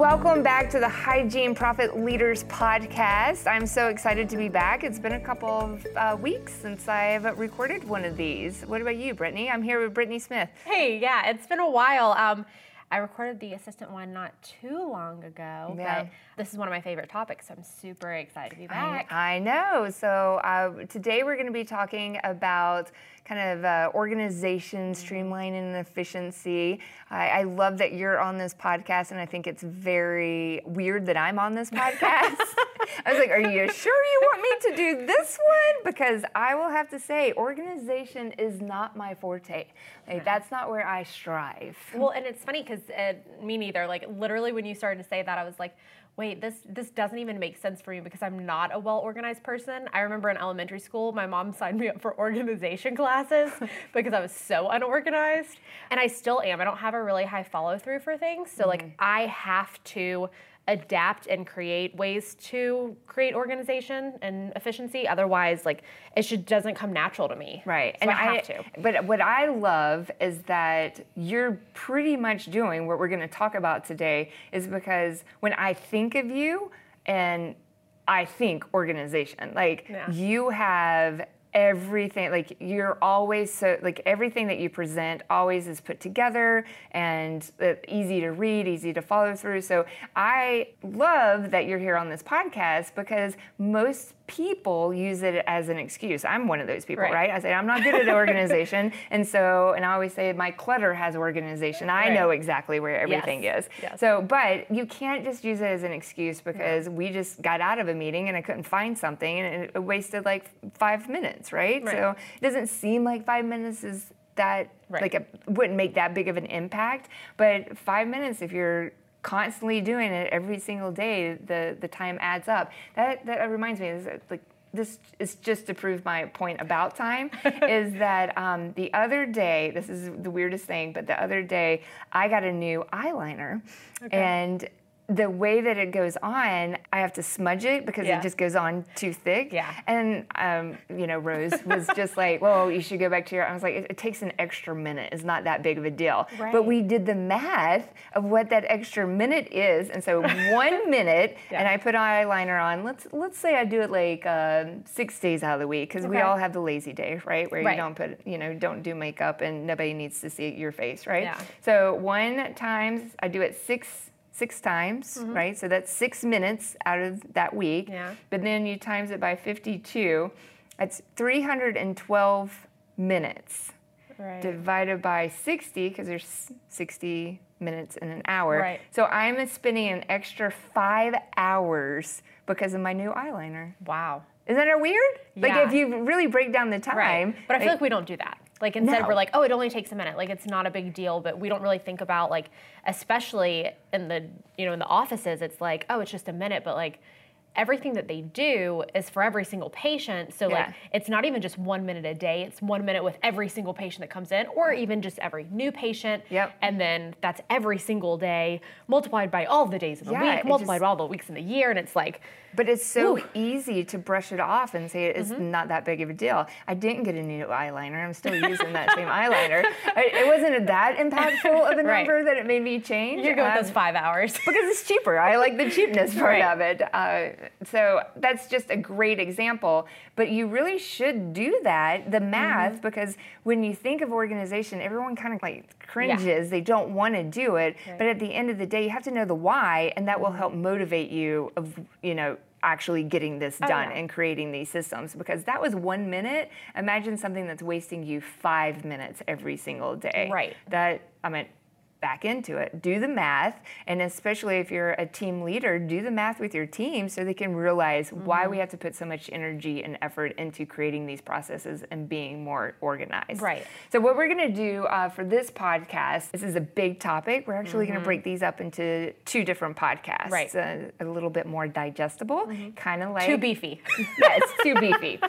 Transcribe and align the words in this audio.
Welcome 0.00 0.42
back 0.42 0.70
to 0.70 0.80
the 0.80 0.88
Hygiene 0.88 1.54
Profit 1.54 1.98
Leaders 1.98 2.44
podcast. 2.44 3.46
I'm 3.46 3.66
so 3.66 3.88
excited 3.88 4.30
to 4.30 4.38
be 4.38 4.48
back. 4.48 4.82
It's 4.82 4.98
been 4.98 5.12
a 5.12 5.20
couple 5.20 5.50
of 5.50 5.86
uh, 5.94 6.16
weeks 6.18 6.54
since 6.54 6.88
I've 6.88 7.24
recorded 7.38 7.84
one 7.84 8.06
of 8.06 8.16
these. 8.16 8.62
What 8.62 8.80
about 8.80 8.96
you, 8.96 9.12
Brittany? 9.12 9.50
I'm 9.50 9.62
here 9.62 9.78
with 9.78 9.92
Brittany 9.92 10.18
Smith. 10.18 10.48
Hey, 10.64 10.98
yeah, 10.98 11.28
it's 11.28 11.46
been 11.46 11.60
a 11.60 11.68
while. 11.68 12.12
Um, 12.12 12.46
I 12.90 12.96
recorded 12.96 13.40
the 13.40 13.52
assistant 13.52 13.90
one 13.90 14.10
not 14.14 14.32
too 14.42 14.90
long 14.90 15.22
ago, 15.22 15.76
Yeah. 15.78 16.04
but 16.04 16.10
this 16.38 16.50
is 16.50 16.58
one 16.58 16.66
of 16.66 16.72
my 16.72 16.80
favorite 16.80 17.10
topics, 17.10 17.48
so 17.48 17.54
I'm 17.58 17.62
super 17.62 18.10
excited 18.14 18.54
to 18.54 18.56
be 18.56 18.68
back. 18.68 19.12
I 19.12 19.38
know. 19.38 19.90
So 19.90 20.40
uh, 20.42 20.86
today 20.86 21.24
we're 21.24 21.36
going 21.36 21.46
to 21.46 21.52
be 21.52 21.64
talking 21.64 22.18
about 22.24 22.90
kind 23.30 23.58
of 23.58 23.64
uh, 23.64 23.90
organization, 23.94 24.92
streamlining, 24.92 25.62
and 25.62 25.76
efficiency. 25.76 26.80
I, 27.10 27.28
I 27.28 27.42
love 27.44 27.78
that 27.78 27.92
you're 27.92 28.18
on 28.18 28.38
this 28.38 28.52
podcast, 28.52 29.12
and 29.12 29.20
I 29.20 29.26
think 29.26 29.46
it's 29.46 29.62
very 29.62 30.60
weird 30.66 31.06
that 31.06 31.16
I'm 31.16 31.38
on 31.38 31.54
this 31.54 31.70
podcast. 31.82 32.40
I 33.06 33.12
was 33.12 33.18
like, 33.20 33.30
"Are 33.30 33.38
you 33.40 33.72
sure 33.72 34.04
you 34.04 34.20
want 34.32 34.42
me 34.42 34.70
to 34.70 34.76
do 34.76 35.06
this 35.06 35.38
one?" 35.46 35.92
Because 35.92 36.24
I 36.34 36.56
will 36.56 36.70
have 36.70 36.90
to 36.90 36.98
say, 36.98 37.32
organization 37.34 38.32
is 38.32 38.60
not 38.60 38.96
my 38.96 39.14
forte. 39.14 39.66
Like, 40.08 40.24
that's 40.24 40.50
not 40.50 40.68
where 40.68 40.84
I 40.84 41.04
strive. 41.04 41.76
well, 41.94 42.10
and 42.10 42.26
it's 42.26 42.42
funny 42.42 42.62
because 42.62 42.80
uh, 42.90 43.12
me 43.44 43.58
neither. 43.58 43.86
Like 43.86 44.06
literally, 44.18 44.50
when 44.50 44.64
you 44.64 44.74
started 44.74 45.00
to 45.04 45.08
say 45.08 45.22
that, 45.22 45.38
I 45.38 45.44
was 45.44 45.54
like, 45.60 45.76
"Wait, 46.16 46.40
this 46.40 46.54
this 46.68 46.90
doesn't 46.90 47.18
even 47.18 47.38
make 47.38 47.56
sense 47.56 47.80
for 47.80 47.90
me 47.90 48.00
because 48.00 48.22
I'm 48.22 48.44
not 48.44 48.74
a 48.74 48.78
well 48.78 48.98
organized 48.98 49.42
person." 49.42 49.88
I 49.92 50.00
remember 50.00 50.30
in 50.30 50.36
elementary 50.36 50.80
school, 50.80 51.12
my 51.12 51.26
mom 51.26 51.52
signed 51.52 51.78
me 51.78 51.88
up 51.88 52.00
for 52.00 52.18
organization 52.18 52.96
classes 52.96 53.50
because 53.94 54.12
I 54.12 54.20
was 54.20 54.32
so 54.32 54.68
unorganized, 54.68 55.58
and 55.90 55.98
I 55.98 56.06
still 56.06 56.40
am. 56.42 56.60
I 56.60 56.64
don't 56.64 56.78
have 56.78 56.94
a 56.94 57.02
really 57.02 57.24
high 57.24 57.44
follow 57.44 57.78
through 57.78 58.00
for 58.00 58.16
things, 58.16 58.50
so 58.50 58.66
like 58.66 58.82
mm-hmm. 58.82 58.94
I 58.98 59.26
have 59.26 59.82
to 59.84 60.30
adapt 60.68 61.26
and 61.26 61.46
create 61.46 61.96
ways 61.96 62.34
to 62.36 62.96
create 63.06 63.34
organization 63.34 64.14
and 64.22 64.52
efficiency. 64.54 65.06
Otherwise, 65.08 65.64
like 65.64 65.82
it 66.16 66.22
just 66.22 66.46
doesn't 66.46 66.74
come 66.74 66.92
natural 66.92 67.28
to 67.28 67.34
me. 67.36 67.62
Right. 67.66 67.96
So 68.02 68.08
I 68.08 68.12
have 68.34 68.42
to. 68.44 68.64
But 68.80 69.04
what 69.04 69.20
I 69.20 69.48
love 69.48 70.10
is 70.20 70.38
that 70.42 71.04
you're 71.16 71.60
pretty 71.74 72.16
much 72.16 72.46
doing 72.46 72.86
what 72.86 72.98
we're 72.98 73.08
going 73.08 73.20
to 73.20 73.28
talk 73.28 73.54
about 73.54 73.84
today 73.84 74.30
is 74.52 74.66
because 74.66 75.24
when 75.40 75.52
I 75.54 75.74
think 75.74 76.14
of 76.14 76.26
you 76.26 76.70
and 77.06 77.54
I 78.06 78.24
think 78.24 78.64
organization, 78.74 79.52
like 79.54 79.86
Yeah. 79.88 80.10
you 80.10 80.50
have 80.50 81.26
everything 81.54 82.30
like 82.30 82.56
you're 82.60 82.98
always 83.02 83.52
so 83.52 83.78
like 83.82 84.00
everything 84.06 84.46
that 84.46 84.58
you 84.58 84.70
present 84.70 85.22
always 85.30 85.66
is 85.66 85.80
put 85.80 86.00
together 86.00 86.64
and 86.92 87.50
uh, 87.60 87.74
easy 87.88 88.20
to 88.20 88.30
read 88.30 88.68
easy 88.68 88.92
to 88.92 89.02
follow 89.02 89.34
through. 89.34 89.60
So 89.60 89.84
i 90.16 90.68
love 90.82 91.50
that 91.50 91.66
you're 91.66 91.78
here 91.78 91.96
on 91.96 92.08
this 92.08 92.22
podcast 92.22 92.94
because 92.94 93.36
most 93.58 94.14
people 94.30 94.94
use 94.94 95.22
it 95.24 95.42
as 95.48 95.68
an 95.68 95.76
excuse 95.76 96.24
i'm 96.24 96.46
one 96.46 96.60
of 96.60 96.68
those 96.68 96.84
people 96.84 97.02
Right. 97.02 97.12
right, 97.12 97.30
I 97.30 97.40
say 97.40 97.52
I'm 97.52 97.66
not 97.66 97.82
good 97.82 97.94
at 97.96 98.08
organization, 98.22 98.92
and 99.10 99.26
so, 99.26 99.72
and 99.76 99.84
I 99.84 99.92
always 99.94 100.12
say 100.14 100.32
my 100.32 100.50
clutter 100.50 100.92
has 100.94 101.16
organization. 101.16 101.88
I 101.90 102.04
Right. 102.08 102.12
know 102.12 102.30
exactly 102.30 102.78
where 102.78 103.00
everything 103.00 103.42
Yes. 103.42 103.64
is. 103.64 103.70
Yes. 103.82 104.00
So, 104.00 104.20
but 104.22 104.70
you 104.70 104.84
can't 104.86 105.24
just 105.24 105.42
use 105.44 105.60
it 105.60 105.64
as 105.66 105.82
an 105.82 105.92
excuse 105.92 106.40
because 106.40 106.88
we 106.88 107.08
just 107.10 107.40
got 107.42 107.60
out 107.60 107.78
of 107.78 107.88
a 107.88 107.94
meeting 107.94 108.28
and 108.28 108.36
I 108.36 108.42
couldn't 108.42 108.64
find 108.64 108.96
something, 108.96 109.38
and 109.40 109.64
it 109.74 109.82
wasted 109.82 110.24
like 110.24 110.44
five 110.74 111.08
minutes, 111.08 111.52
right? 111.52 111.82
Right. 111.82 111.92
So 111.96 112.14
it 112.36 112.42
doesn't 112.42 112.68
seem 112.68 113.02
like 113.02 113.24
five 113.24 113.44
minutes 113.44 113.82
is 113.82 114.12
that 114.36 114.68
like 114.90 115.14
it 115.14 115.26
wouldn't 115.46 115.76
make 115.76 115.94
that 115.94 116.14
big 116.14 116.28
of 116.28 116.36
an 116.36 116.46
impact, 116.46 117.08
but 117.36 117.76
five 117.78 118.06
minutes 118.08 118.42
if 118.42 118.52
you're 118.52 118.92
constantly 119.22 119.80
doing 119.80 120.12
it 120.12 120.32
every 120.32 120.58
single 120.58 120.92
day, 120.92 121.34
the 121.34 121.76
the 121.80 121.88
time 121.88 122.18
adds 122.20 122.48
up. 122.48 122.70
That 122.96 123.26
that 123.26 123.50
reminds 123.50 123.80
me, 123.80 123.88
is 123.88 124.06
like 124.30 124.42
this 124.72 124.98
is 125.18 125.34
just 125.36 125.66
to 125.66 125.74
prove 125.74 126.04
my 126.04 126.26
point 126.26 126.60
about 126.60 126.96
time. 126.96 127.30
is 127.44 127.92
that 127.94 128.36
um, 128.38 128.72
the 128.74 128.92
other 128.94 129.26
day? 129.26 129.72
This 129.74 129.88
is 129.88 130.10
the 130.22 130.30
weirdest 130.30 130.64
thing, 130.64 130.92
but 130.92 131.06
the 131.06 131.20
other 131.20 131.42
day 131.42 131.82
I 132.12 132.28
got 132.28 132.44
a 132.44 132.52
new 132.52 132.84
eyeliner, 132.92 133.62
and 134.12 134.68
the 135.10 135.28
way 135.28 135.60
that 135.60 135.76
it 135.76 135.90
goes 135.90 136.16
on, 136.22 136.78
I 136.92 137.00
have 137.00 137.12
to 137.14 137.22
smudge 137.22 137.64
it 137.64 137.84
because 137.84 138.06
Yeah. 138.06 138.18
it 138.18 138.22
just 138.22 138.36
goes 138.38 138.54
on 138.54 138.84
too 138.94 139.12
thick. 139.12 139.52
Yeah. 139.52 139.72
And 139.88 140.24
um, 140.36 140.78
you 140.88 141.06
know, 141.06 141.18
Rose 141.18 141.52
was 141.66 141.88
just 141.96 142.16
like, 142.16 142.40
"Well, 142.40 142.70
you 142.70 142.80
should 142.80 143.00
go 143.00 143.08
back 143.08 143.26
to 143.26 143.34
your." 143.34 143.46
I 143.46 143.52
was 143.52 143.62
like, 143.62 143.74
"It, 143.74 143.86
it 143.90 143.98
takes 143.98 144.22
an 144.22 144.32
extra 144.38 144.74
minute. 144.74 145.12
It's 145.12 145.24
not 145.24 145.44
that 145.44 145.62
big 145.62 145.78
of 145.78 145.84
a 145.84 145.90
deal." 145.90 146.28
Right. 146.38 146.52
But 146.52 146.64
we 146.64 146.80
did 146.82 147.06
the 147.06 147.14
math 147.14 147.92
of 148.14 148.24
what 148.24 148.50
that 148.50 148.64
extra 148.68 149.06
minute 149.06 149.48
is, 149.52 149.90
and 149.90 150.02
so 150.02 150.20
one 150.54 150.90
minute, 150.98 151.36
and 151.50 151.66
I 151.66 151.76
put 151.76 151.94
eyeliner 151.94 152.62
on. 152.62 152.84
Let's 152.84 153.08
let's 153.12 153.36
say 153.38 153.56
I 153.56 153.64
do 153.64 153.80
it 153.80 153.90
like 153.90 154.24
um, 154.26 154.84
six 154.86 155.18
days 155.18 155.42
out 155.42 155.54
of 155.54 155.60
the 155.60 155.66
week 155.68 155.88
because 155.92 156.06
we 156.06 156.18
all 156.20 156.36
have 156.36 156.52
the 156.52 156.60
lazy 156.60 156.92
day, 156.92 157.20
right? 157.24 157.50
Where 157.50 157.60
you 157.68 157.76
don't 157.76 157.94
put, 157.96 158.24
you 158.26 158.38
know, 158.38 158.54
don't 158.54 158.82
do 158.82 158.94
makeup 158.94 159.40
and 159.40 159.66
nobody 159.66 159.92
needs 159.92 160.20
to 160.20 160.30
see 160.30 160.50
your 160.54 160.72
face, 160.72 161.06
right? 161.06 161.24
Yeah. 161.24 161.40
So 161.62 161.94
one 161.94 162.54
times 162.54 163.12
I 163.20 163.28
do 163.28 163.40
it 163.42 163.56
six 163.66 164.10
six 164.32 164.60
times, 164.60 165.18
Mm-hmm. 165.18 165.32
right? 165.34 165.58
So 165.58 165.68
that's 165.68 165.90
six 165.92 166.24
minutes 166.24 166.76
out 166.86 167.00
of 167.00 167.20
that 167.34 167.54
week. 167.54 167.88
Yeah. 167.88 168.14
But 168.30 168.42
then 168.42 168.66
you 168.66 168.76
times 168.78 169.10
it 169.10 169.20
by 169.20 169.36
52, 169.36 170.30
that's 170.78 171.02
312 171.16 172.66
minutes 172.96 173.72
Right. 174.18 174.42
divided 174.42 175.00
by 175.00 175.28
60 175.28 175.88
because 175.88 176.06
there's 176.06 176.50
60 176.68 177.40
minutes 177.58 177.96
in 177.96 178.10
an 178.10 178.20
hour. 178.26 178.58
Right. 178.58 178.80
So 178.90 179.04
I'm 179.06 179.46
spending 179.48 179.88
an 179.88 180.04
extra 180.10 180.50
five 180.74 181.14
hours 181.38 182.22
because 182.46 182.74
of 182.74 182.80
my 182.82 182.92
new 182.92 183.12
eyeliner. 183.12 183.72
wow. 183.86 184.22
Isn't 184.46 184.64
that 184.66 184.80
weird? 184.80 184.98
Yeah. 185.36 185.46
Like 185.46 185.68
if 185.68 185.72
you 185.72 186.02
really 186.04 186.26
break 186.26 186.52
down 186.52 186.70
the 186.70 186.80
time. 186.80 186.96
Right. 186.96 187.36
But 187.46 187.56
I 187.56 187.58
feel 187.60 187.68
like 187.68 187.80
we 187.80 187.88
don't 187.88 188.06
do 188.06 188.16
that. 188.16 188.39
Like 188.60 188.76
instead 188.76 189.02
No. 189.02 189.08
we're 189.08 189.14
like, 189.14 189.30
oh, 189.34 189.42
it 189.42 189.52
only 189.52 189.70
takes 189.70 189.92
a 189.92 189.94
minute. 189.94 190.16
Like 190.16 190.28
it's 190.28 190.46
not 190.46 190.66
a 190.66 190.70
big 190.70 190.92
deal, 190.94 191.20
but 191.20 191.38
we 191.38 191.48
don't 191.48 191.62
really 191.62 191.78
think 191.78 192.00
about 192.00 192.30
like, 192.30 192.50
especially 192.86 193.70
in 193.92 194.08
the 194.08 194.26
you 194.58 194.66
know 194.66 194.72
in 194.72 194.78
the 194.78 194.86
offices, 194.86 195.42
it's 195.42 195.60
like, 195.60 195.86
oh, 195.90 196.00
it's 196.00 196.10
just 196.10 196.28
a 196.28 196.32
minute, 196.32 196.62
but 196.64 196.74
like 196.74 196.98
everything 197.56 197.92
that 197.94 198.08
they 198.08 198.20
do 198.20 198.82
is 198.94 199.10
for 199.10 199.22
every 199.22 199.44
single 199.44 199.70
patient. 199.70 200.32
So 200.34 200.48
like 200.48 200.68
it's 200.92 201.08
not 201.08 201.24
even 201.24 201.42
just 201.42 201.58
one 201.58 201.84
minute 201.84 202.04
a 202.06 202.14
day. 202.14 202.42
It's 202.42 202.62
one 202.62 202.84
minute 202.84 203.02
with 203.04 203.18
every 203.22 203.48
single 203.48 203.74
patient 203.74 204.00
that 204.00 204.10
comes 204.10 204.32
in, 204.32 204.46
or 204.54 204.72
even 204.72 205.02
just 205.02 205.18
every 205.18 205.46
new 205.50 205.72
patient. 205.72 206.22
Yep. 206.30 206.52
And 206.62 206.80
then 206.80 207.14
that's 207.20 207.40
every 207.50 207.78
single 207.78 208.16
day 208.16 208.60
multiplied 208.88 209.30
by 209.30 209.44
all 209.46 209.66
the 209.66 209.78
days 209.78 210.00
of 210.00 210.06
the 210.06 210.12
Yeah, 210.12 210.36
week, 210.36 210.44
multiplied 210.44 210.76
just- 210.76 210.82
by 210.82 210.86
all 210.86 210.96
the 210.96 211.06
weeks 211.06 211.28
in 211.28 211.34
the 211.34 211.40
year, 211.42 211.70
and 211.70 211.78
it's 211.78 211.96
like. 211.96 212.20
But 212.52 212.68
it's 212.68 212.84
so 212.84 213.14
Whew. 213.14 213.24
easy 213.32 213.84
to 213.84 213.96
brush 213.98 214.32
it 214.32 214.40
off 214.40 214.74
and 214.74 214.90
say 214.90 215.04
it's 215.04 215.30
Mm-hmm. 215.30 215.52
not 215.52 215.68
that 215.68 215.84
big 215.84 216.00
of 216.00 216.10
a 216.10 216.12
deal. 216.12 216.48
I 216.66 216.74
didn't 216.74 217.04
get 217.04 217.14
a 217.14 217.22
new 217.22 217.46
eyeliner. 217.46 218.04
I'm 218.04 218.12
still 218.12 218.34
using 218.50 218.72
that 218.72 218.90
same 218.96 219.06
eyeliner. 219.06 219.64
I- 219.94 220.10
It 220.12 220.26
wasn't 220.26 220.66
that 220.66 220.96
impactful 220.96 221.70
of 221.72 221.78
a 221.78 221.82
Right. 221.84 221.98
number 222.04 222.24
that 222.24 222.36
it 222.36 222.46
made 222.46 222.62
me 222.62 222.80
change. 222.80 223.24
You're 223.24 223.36
good 223.36 223.42
with 223.42 223.52
Um, 223.56 223.62
those 223.62 223.70
five 223.70 223.94
hours. 223.94 224.32
because 224.32 224.64
it's 224.68 224.82
cheaper. 224.82 225.16
I 225.16 225.36
like 225.36 225.58
the 225.58 225.70
cheapness 225.70 226.12
part 226.18 226.40
Right. 226.40 226.42
of 226.42 226.60
it. 226.60 226.82
Uh, 226.92 227.39
so 227.64 228.00
that's 228.16 228.48
just 228.48 228.70
a 228.70 228.76
great 228.76 229.18
example. 229.20 229.86
But 230.16 230.30
you 230.30 230.46
really 230.46 230.78
should 230.78 231.32
do 231.32 231.60
that, 231.64 232.10
the 232.10 232.20
math, 232.20 232.72
Mm-hmm. 232.74 232.80
because 232.82 233.16
when 233.44 233.62
you 233.64 233.74
think 233.74 234.02
of 234.02 234.12
organization, 234.12 234.80
everyone 234.80 235.16
kind 235.16 235.34
of 235.34 235.42
like 235.42 235.78
cringes. 235.86 236.50
They 236.50 236.60
don't 236.60 236.94
want 236.94 237.14
to 237.14 237.22
do 237.22 237.56
it. 237.56 237.76
But 237.98 238.06
at 238.06 238.18
the 238.18 238.32
end 238.34 238.50
of 238.50 238.58
the 238.58 238.66
day, 238.66 238.84
you 238.84 238.90
have 238.90 239.02
to 239.04 239.10
know 239.10 239.24
the 239.24 239.34
why, 239.34 239.92
and 239.96 240.06
that 240.08 240.20
will 240.20 240.32
help 240.32 240.52
motivate 240.54 241.10
you 241.10 241.50
of, 241.56 241.78
you 242.02 242.14
know, 242.14 242.36
actually 242.62 243.02
getting 243.02 243.38
this 243.38 243.56
done 243.58 243.70
Mm-hmm. 243.70 243.90
Oh, 243.90 243.94
yeah. 243.94 243.98
and 244.00 244.08
creating 244.10 244.52
these 244.52 244.68
systems 244.68 245.14
because 245.14 245.44
that 245.44 245.62
was 245.62 245.74
one 245.74 246.10
minute 246.10 246.50
imagine 246.76 247.16
something 247.16 247.46
that's 247.46 247.62
wasting 247.62 248.02
you 248.04 248.20
five 248.20 248.84
minutes 248.84 249.22
every 249.26 249.56
single 249.56 249.96
day 249.96 250.28
Right. 250.30 250.54
that 250.68 251.00
I 251.24 251.30
mean, 251.30 251.46
back 252.00 252.24
into 252.24 252.56
it. 252.56 252.80
Do 252.82 252.98
the 253.00 253.08
math, 253.08 253.60
and 253.86 254.00
especially 254.02 254.56
if 254.58 254.70
you're 254.70 254.92
a 254.92 255.06
team 255.06 255.42
leader, 255.42 255.78
do 255.78 256.02
the 256.02 256.10
math 256.10 256.40
with 256.40 256.54
your 256.54 256.66
team 256.66 257.08
so 257.08 257.24
they 257.24 257.34
can 257.34 257.54
realize 257.54 258.10
why 258.10 258.40
Mm-hmm. 258.40 258.50
we 258.52 258.58
have 258.58 258.70
to 258.70 258.76
put 258.78 258.94
so 258.94 259.04
much 259.04 259.28
energy 259.32 259.84
and 259.84 259.98
effort 260.00 260.32
into 260.38 260.64
creating 260.64 261.04
these 261.06 261.20
processes 261.20 261.84
and 261.90 262.08
being 262.08 262.42
more 262.42 262.74
organized. 262.80 263.42
Right. 263.42 263.66
So 263.92 264.00
what 264.00 264.16
we're 264.16 264.28
going 264.34 264.48
to 264.48 264.54
do 264.54 264.84
uh, 264.86 265.10
for 265.10 265.24
this 265.24 265.50
podcast, 265.50 266.30
this 266.30 266.42
is 266.42 266.56
a 266.56 266.60
big 266.60 267.00
topic. 267.00 267.46
We're 267.46 267.54
actually 267.54 267.86
going 267.86 267.98
to 267.98 268.04
break 268.04 268.24
these 268.24 268.42
up 268.42 268.60
into 268.62 269.12
two 269.26 269.44
different 269.44 269.76
podcasts. 269.76 270.30
Mm-hmm. 270.30 270.32
Right. 270.32 270.52
Mm-hmm. 270.52 271.04
Uh, 271.04 271.06
a 271.06 271.12
little 271.12 271.28
bit 271.30 271.46
more 271.46 271.68
digestible, 271.68 272.50
kind 272.76 273.02
of 273.02 273.10
like 273.12 273.26
Too 273.26 273.36
beefy. 273.38 273.82
yeah, 273.98 274.38
it's 274.40 274.52
too 274.62 274.74
beefy. 274.80 275.20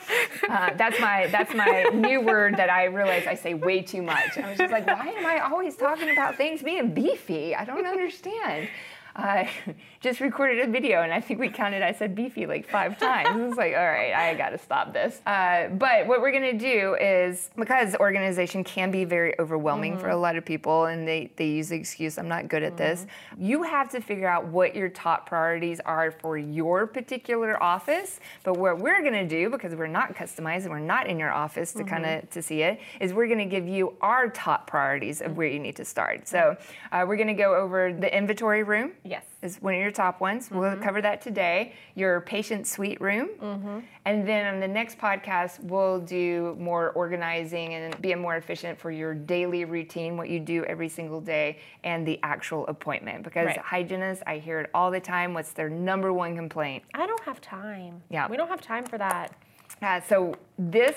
Uh, 0.50 0.72
that's 0.78 1.00
my 1.00 1.28
that's 1.28 1.54
my 1.54 1.84
new 1.94 2.22
word 2.22 2.56
that 2.58 2.70
I 2.70 2.86
realize 2.86 3.28
I 3.28 3.36
say 3.36 3.54
way 3.54 3.82
too 3.82 4.02
much. 4.02 4.38
I 4.38 4.50
was 4.50 4.58
just 4.58 4.72
like, 4.72 4.88
why 4.88 5.08
am 5.08 5.26
I 5.26 5.40
always 5.40 5.76
talking 5.76 6.10
about 6.12 6.36
things 6.38 6.61
being 6.62 6.94
beefy? 6.94 7.56
I 7.56 7.66
don't 7.66 7.86
understand. 7.86 8.70
uh, 9.16 9.46
just 10.02 10.20
recorded 10.20 10.68
a 10.68 10.72
video, 10.72 11.02
and 11.02 11.14
I 11.14 11.22
think 11.22 11.40
we 11.40 11.50
counted. 11.50 11.82
I 11.82 11.92
said 11.92 12.16
beefy 12.16 12.46
like 12.46 12.68
five 12.68 12.98
times. 12.98 13.50
It's 13.50 13.58
like, 13.58 13.74
all 13.74 13.86
right, 13.86 14.14
I 14.14 14.34
got 14.36 14.50
to 14.50 14.58
stop 14.58 14.94
this. 14.94 15.22
Uh, 15.26 15.70
but 15.70 16.08
what 16.08 16.22
we're 16.22 16.32
gonna 16.32 16.58
do 16.58 16.96
is 17.00 17.50
because 17.56 17.96
organization 17.96 18.64
can 18.64 18.92
be 18.92 19.06
very 19.06 19.38
overwhelming 19.40 19.94
mm-hmm. 19.94 20.02
for 20.02 20.10
a 20.10 20.18
lot 20.18 20.36
of 20.36 20.46
people, 20.46 20.86
and 20.86 21.08
they 21.08 21.32
they 21.36 21.48
use 21.48 21.70
the 21.70 21.76
excuse, 21.76 22.18
"I'm 22.18 22.28
not 22.28 22.48
good 22.48 22.64
at 22.64 22.74
mm-hmm. 22.74 22.78
this." 22.78 23.08
You 23.38 23.64
have 23.64 23.90
to 23.92 24.02
figure 24.02 24.28
out 24.28 24.48
what 24.48 24.76
your 24.76 24.90
top 24.90 25.28
priorities 25.28 25.80
are 25.82 26.12
for 26.12 26.38
your 26.38 26.88
particular 26.88 27.62
office. 27.62 28.20
But 28.44 28.58
what 28.58 28.80
we're 28.80 29.04
gonna 29.04 29.28
do, 29.28 29.50
because 29.50 29.76
we're 29.76 29.88
not 29.88 30.16
customized 30.16 30.64
and 30.64 30.70
we're 30.70 30.80
not 30.80 31.08
in 31.08 31.20
your 31.20 31.32
office 31.32 31.74
to 31.74 31.80
mm-hmm. 31.80 31.88
kind 31.88 32.06
of 32.06 32.30
to 32.32 32.42
see 32.42 32.62
it, 32.62 32.80
is 33.00 33.14
we're 33.14 33.28
gonna 33.28 33.46
give 33.46 33.68
you 33.68 33.96
our 34.02 34.30
top 34.30 34.68
priorities 34.68 35.22
of 35.22 35.38
where 35.38 35.48
you 35.48 35.60
need 35.60 35.76
to 35.76 35.86
start. 35.86 36.28
So 36.28 36.58
uh, 36.92 37.06
we're 37.08 37.18
gonna 37.18 37.34
go 37.34 37.56
over 37.56 37.94
the 37.94 38.16
inventory 38.16 38.64
room. 38.64 38.94
Yes 39.04 39.26
is 39.42 39.62
one 39.62 39.74
of 39.74 39.80
your 39.80 39.92
top 39.92 40.22
ones. 40.22 40.46
Mm-hmm. 40.46 40.60
We'll 40.60 40.78
cover 40.78 41.02
that 41.02 41.22
today. 41.22 41.74
Your 41.96 42.22
patient 42.22 42.68
suite 42.68 43.02
room. 43.02 43.30
Mm-hmm. 43.42 43.80
And 44.06 44.28
then 44.28 44.54
on 44.54 44.60
the 44.60 44.68
next 44.68 44.98
podcast, 44.98 45.64
we'll 45.64 46.00
do 46.00 46.56
more 46.60 46.92
organizing 46.92 47.74
and 47.74 48.00
being 48.02 48.20
more 48.20 48.36
efficient 48.36 48.80
for 48.80 48.92
your 48.92 49.14
daily 49.14 49.66
routine, 49.66 50.18
what 50.18 50.30
you 50.30 50.40
do 50.40 50.64
every 50.66 50.90
single 50.90 51.22
day, 51.22 51.60
and 51.84 52.08
the 52.08 52.20
actual 52.24 52.66
appointment. 52.68 53.24
Because 53.24 53.48
right. 53.48 53.58
hygienists, 53.58 54.24
I 54.28 54.38
hear 54.38 54.60
it 54.60 54.70
all 54.74 54.92
the 54.92 55.00
time. 55.00 55.34
What's 55.34 55.54
their 55.54 55.70
number 55.70 56.14
one 56.14 56.36
complaint? 56.36 56.84
I 56.94 57.06
don't 57.08 57.24
have 57.24 57.42
time. 57.42 58.02
Yeah. 58.10 58.28
We 58.28 58.38
don't 58.38 58.50
have 58.50 58.62
time 58.62 58.86
for 58.86 58.98
that. 58.98 59.36
Uh, 59.82 60.00
so 60.02 60.36
this 60.60 60.96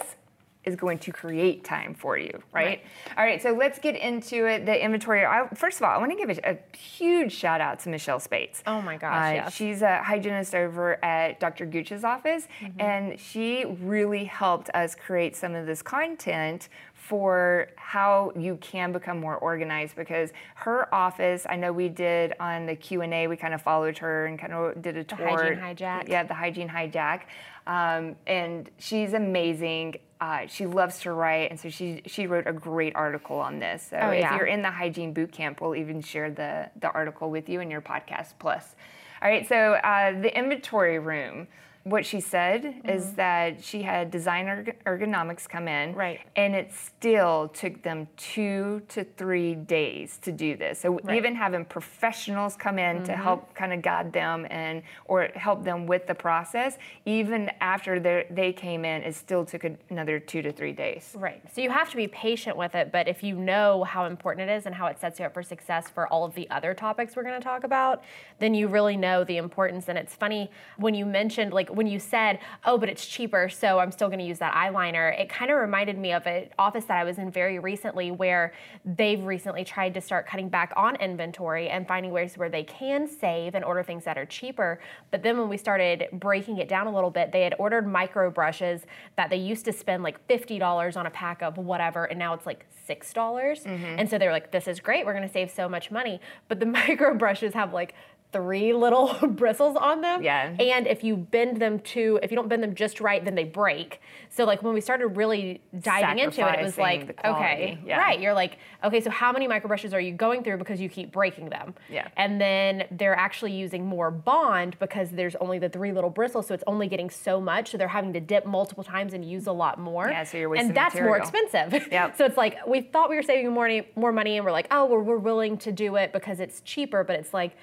is 0.65 0.77
going 0.77 0.99
to 0.99 1.13
create 1.13 1.65
time 1.65 1.95
for 1.95 2.17
you, 2.17 2.31
right? 2.53 2.67
right? 2.67 2.83
All 3.17 3.25
right, 3.25 3.43
so 3.43 3.53
let's 3.53 3.79
get 3.79 3.97
into 3.97 4.47
it. 4.47 4.67
The 4.67 4.83
inventory. 4.83 5.25
I, 5.25 5.49
first 5.55 5.79
of 5.79 5.85
all, 5.85 5.91
I 5.91 5.99
want 5.99 6.13
to 6.13 6.17
give 6.17 6.39
a, 6.39 6.51
a, 6.53 6.77
huge 6.77 7.33
shout 7.33 7.61
out 7.61 7.79
to 7.81 7.89
Michelle 7.89 8.21
Spates. 8.21 8.63
Oh 8.67 8.81
my 8.81 8.97
gosh, 8.97 9.31
uh, 9.31 9.35
yes. 9.35 9.55
She's 9.55 9.83
a 9.83 10.03
hygienist 10.03 10.55
over 10.55 11.05
at 11.05 11.41
Dr. 11.41 11.67
Gooch's 11.67 12.05
office, 12.05 12.49
mm-hmm. 12.61 12.81
and 12.81 13.21
she 13.21 13.65
really 13.83 14.25
helped 14.25 14.71
us 14.75 14.95
create 14.95 15.37
some 15.37 15.55
of 15.55 15.67
this 15.67 15.83
content 15.83 16.69
for 17.05 17.69
how 17.77 18.33
you 18.35 18.57
can 18.63 18.91
become 18.91 19.21
more 19.21 19.37
organized 19.37 19.95
because 19.95 20.31
her 20.55 20.93
office 20.95 21.45
i 21.51 21.55
know 21.55 21.71
we 21.71 21.87
did 21.87 22.33
on 22.41 22.65
the 22.65 22.75
q&a 22.75 23.27
we 23.27 23.37
kind 23.37 23.53
of 23.53 23.61
followed 23.61 23.99
her 23.99 24.25
and 24.25 24.39
kind 24.39 24.55
of 24.55 24.81
did 24.81 24.97
a 24.97 25.05
tour 25.05 25.19
the 25.19 25.37
hygiene 25.37 25.59
hijack 25.59 26.09
yeah 26.09 26.23
the 26.23 26.33
hygiene 26.33 26.69
hijack 26.69 27.23
um, 27.67 28.17
and 28.27 28.71
she's 28.79 29.13
amazing 29.13 29.97
uh, 30.25 30.47
she 30.47 30.65
loves 30.65 31.01
to 31.01 31.13
write, 31.13 31.51
and 31.51 31.61
so 31.61 31.69
she 31.69 32.01
she 32.07 32.27
wrote 32.27 32.47
a 32.47 32.53
great 32.53 32.97
article 32.97 33.39
on 33.39 33.59
this. 33.59 33.89
So 33.91 33.99
oh, 34.01 34.11
yeah. 34.11 34.33
if 34.33 34.39
you're 34.39 34.47
in 34.47 34.63
the 34.63 34.71
hygiene 34.71 35.13
boot 35.13 35.33
camp, 35.33 35.61
we'll 35.61 35.77
even 35.77 36.01
share 36.01 36.31
the 36.31 36.71
the 36.81 36.91
article 36.93 37.29
with 37.31 37.51
you 37.51 37.61
in 37.61 37.71
your 37.71 37.83
podcast 37.83 38.33
plus. 38.39 38.75
All 39.21 39.29
right, 39.29 39.47
so 39.47 39.75
uh, 39.75 40.19
the 40.19 40.35
inventory 40.37 40.99
room 40.99 41.47
what 41.85 42.07
she 42.07 42.19
said 42.19 42.63
mm-hmm. 42.63 42.89
is 42.89 43.13
that 43.13 43.63
she 43.63 43.83
had 43.83 44.11
design 44.11 44.73
ergonomics 44.87 45.47
come 45.47 45.69
in, 45.69 45.95
right. 45.95 46.19
and 46.35 46.55
it 46.55 46.73
still 46.73 47.49
took 47.49 47.83
them 47.83 48.09
two 48.17 48.83
to 48.89 49.05
three 49.05 49.55
days 49.55 50.19
to 50.23 50.33
do 50.33 50.57
this. 50.57 50.81
So 50.81 50.99
right. 51.05 51.17
even 51.17 51.35
having 51.35 51.67
professionals 51.67 52.57
come 52.57 52.79
in 52.79 52.97
mm-hmm. 52.97 53.05
to 53.05 53.17
help 53.17 53.55
kind 53.55 53.75
of 53.75 53.83
guide 53.83 54.15
them 54.15 54.47
and 54.49 54.83
or 55.05 55.29
help 55.35 55.63
them 55.63 55.87
with 55.87 56.07
the 56.07 56.15
process, 56.15 56.79
even 57.05 57.51
after 57.61 58.01
they 58.31 58.53
came 58.55 58.87
in, 58.87 59.03
it 59.03 59.15
still 59.15 59.45
took 59.45 59.65
another 59.91 60.19
two 60.19 60.41
to 60.41 60.53
three 60.53 60.73
days. 60.73 61.13
Right. 61.15 61.43
So 61.55 61.61
you 61.61 61.71
have 61.71 61.91
to 61.91 61.97
be 61.97 62.09
patient 62.09 62.57
with 62.57 62.75
it, 62.75 62.93
but 62.93 63.09
if 63.09 63.23
you 63.23 63.37
know 63.37 63.85
how 63.85 64.07
important 64.07 64.49
it 64.49 64.55
is 64.55 64.65
and 64.65 64.75
how 64.75 64.87
it 64.87 64.99
sets 64.99 65.21
you 65.21 65.27
up 65.27 65.35
for 65.35 65.43
success 65.43 65.91
for 65.91 66.09
all 66.09 66.25
of 66.25 66.35
the 66.35 66.49
other 66.49 66.73
topics 66.73 67.15
we're 67.15 67.25
going 67.25 67.39
to 67.39 67.45
talk 67.45 67.65
about, 67.65 68.03
then 68.39 68.55
you 68.55 68.69
really 68.69 68.97
know 68.97 69.23
the 69.25 69.37
importance. 69.37 69.89
And 69.89 69.99
it's 69.99 70.15
funny 70.15 70.51
when 70.79 70.95
you 70.95 71.05
mentioned 71.05 71.53
like 71.53 71.74
when 71.75 71.87
you 71.87 71.99
said, 71.99 72.39
oh, 72.65 72.79
but 72.79 72.89
it's 72.89 73.07
cheaper, 73.07 73.49
so 73.49 73.79
I'm 73.79 73.93
still 73.93 74.09
going 74.09 74.19
to 74.21 74.25
use 74.25 74.39
that 74.39 74.55
eyeliner, 74.55 75.19
it 75.19 75.29
kind 75.29 75.51
of 75.51 75.59
reminded 75.59 75.99
me 75.99 76.13
of 76.13 76.27
an 76.27 76.49
office 76.59 76.85
that 76.87 76.97
I 76.97 77.05
was 77.05 77.19
in 77.19 77.31
very 77.31 77.59
recently 77.59 78.11
where 78.11 78.53
they've 78.85 79.23
recently 79.23 79.65
tried 79.65 79.95
to 79.95 80.01
start 80.01 80.27
cutting 80.27 80.49
back 80.49 80.73
on 80.77 80.97
inventory 80.97 81.69
and 81.69 81.87
finding 81.87 82.13
ways 82.13 82.37
where 82.37 82.49
they 82.49 82.65
can 82.65 83.07
save 83.07 83.55
and 83.55 83.65
order 83.65 83.83
things 83.83 84.05
that 84.05 84.17
are 84.17 84.27
cheaper. 84.27 84.81
But 85.11 85.23
then 85.23 85.39
when 85.39 85.49
we 85.49 85.57
started 85.57 86.09
breaking 86.13 86.59
it 86.59 86.69
down 86.69 86.87
a 86.87 86.95
little 86.95 87.11
bit, 87.11 87.33
they 87.33 87.43
had 87.43 87.55
ordered 87.59 87.87
micro 87.87 88.31
brushes 88.31 88.83
that 89.17 89.31
they 89.31 89.37
used 89.37 89.65
to 89.67 89.73
spend 89.73 90.03
like 90.03 90.27
$50 90.29 90.97
on 90.97 91.07
a 91.07 91.11
pack 91.11 91.43
of 91.43 91.57
whatever, 91.59 92.05
and 92.05 92.19
now 92.19 92.35
it's 92.35 92.47
like 92.47 92.67
6. 92.87 93.13
dollars 93.13 93.65
mm 93.65 93.79
hmm 93.79 93.85
And 93.99 94.09
so 94.09 94.19
they 94.19 94.27
were 94.27 94.33
like, 94.33 94.51
this 94.51 94.69
is 94.69 94.81
great, 94.81 95.07
we're 95.07 95.15
going 95.15 95.27
to 95.27 95.33
save 95.33 95.51
so 95.51 95.69
much 95.69 95.91
money. 95.91 96.21
But 96.49 96.61
the 96.61 96.67
micro 96.79 97.15
brushes 97.15 97.55
have 97.55 97.73
like 97.73 97.95
three 98.35 98.73
little 98.73 99.15
bristles 99.29 99.77
on 99.77 100.01
them. 100.01 100.21
Yeah. 100.23 100.55
And 100.59 100.89
if 100.89 101.05
you 101.05 101.17
bend 101.17 101.61
them 101.63 101.79
to, 101.81 102.19
if 102.21 102.33
you 102.33 102.37
don't 102.37 102.49
bend 102.49 102.65
them 102.65 102.75
just 102.75 103.01
right, 103.01 103.25
then 103.25 103.37
they 103.37 103.45
break. 103.45 104.01
So 104.29 104.45
like 104.45 104.61
when 104.65 104.75
we 104.75 104.81
started 104.81 105.07
really 105.09 105.61
diving 105.79 106.19
into 106.19 106.47
it, 106.47 106.59
it 106.59 106.65
was 106.65 106.77
like, 106.77 107.17
okay, 107.25 107.79
yeah. 107.87 107.99
right. 107.99 108.19
You're 108.19 108.35
like, 108.35 108.59
okay, 108.83 109.01
so 109.01 109.09
how 109.09 109.31
many 109.31 109.47
micro 109.47 109.69
brushes 109.69 109.95
are 109.95 110.01
you 110.01 110.13
going 110.13 110.43
through 110.43 110.57
because 110.59 110.81
you 110.81 110.89
keep 110.89 111.13
breaking 111.13 111.49
them? 111.49 111.75
Yeah. 111.89 112.09
And 112.17 112.41
then 112.41 112.85
they're 112.91 113.15
actually 113.17 113.53
using 113.53 113.87
more 113.87 114.11
bond 114.11 114.77
because 114.81 115.11
there's 115.11 115.37
only 115.37 115.61
the 115.61 115.69
three 115.69 115.93
little 115.93 116.11
bristles, 116.11 116.49
so 116.49 116.55
it's 116.55 116.65
only 116.67 116.89
getting 116.89 117.09
so 117.09 117.41
much. 117.41 117.71
So 117.71 117.79
they're 117.79 117.87
having 117.87 118.13
to 118.15 118.21
dip 118.21 118.47
multiple 118.47 118.83
times 118.83 119.15
and 119.15 119.25
use 119.25 119.47
a 119.47 119.53
lot 119.53 119.79
more. 119.79 120.09
Yeah, 120.11 120.25
so 120.25 120.39
you're 120.39 120.49
wasting 120.49 120.69
And 120.71 120.77
that's 120.77 120.95
material. 120.95 121.11
more 121.11 121.19
expensive. 121.19 121.89
Yeah. 121.95 122.13
so 122.15 122.25
it's 122.25 122.37
like 122.37 122.57
we 122.67 122.81
thought 122.81 123.09
we 123.09 123.15
were 123.15 123.23
saving 123.23 123.53
more 123.53 123.65
money, 123.67 123.87
more 123.95 124.11
money, 124.11 124.37
and 124.37 124.45
we're 124.45 124.51
like, 124.51 124.67
oh, 124.73 124.87
well, 124.87 125.01
we're 125.01 125.19
willing 125.19 125.57
to 125.59 125.71
do 125.71 125.95
it 125.95 126.13
because 126.13 126.41
it's 126.41 126.61
cheaper, 126.63 127.05
but 127.05 127.15
it's 127.21 127.33
like 127.33 127.57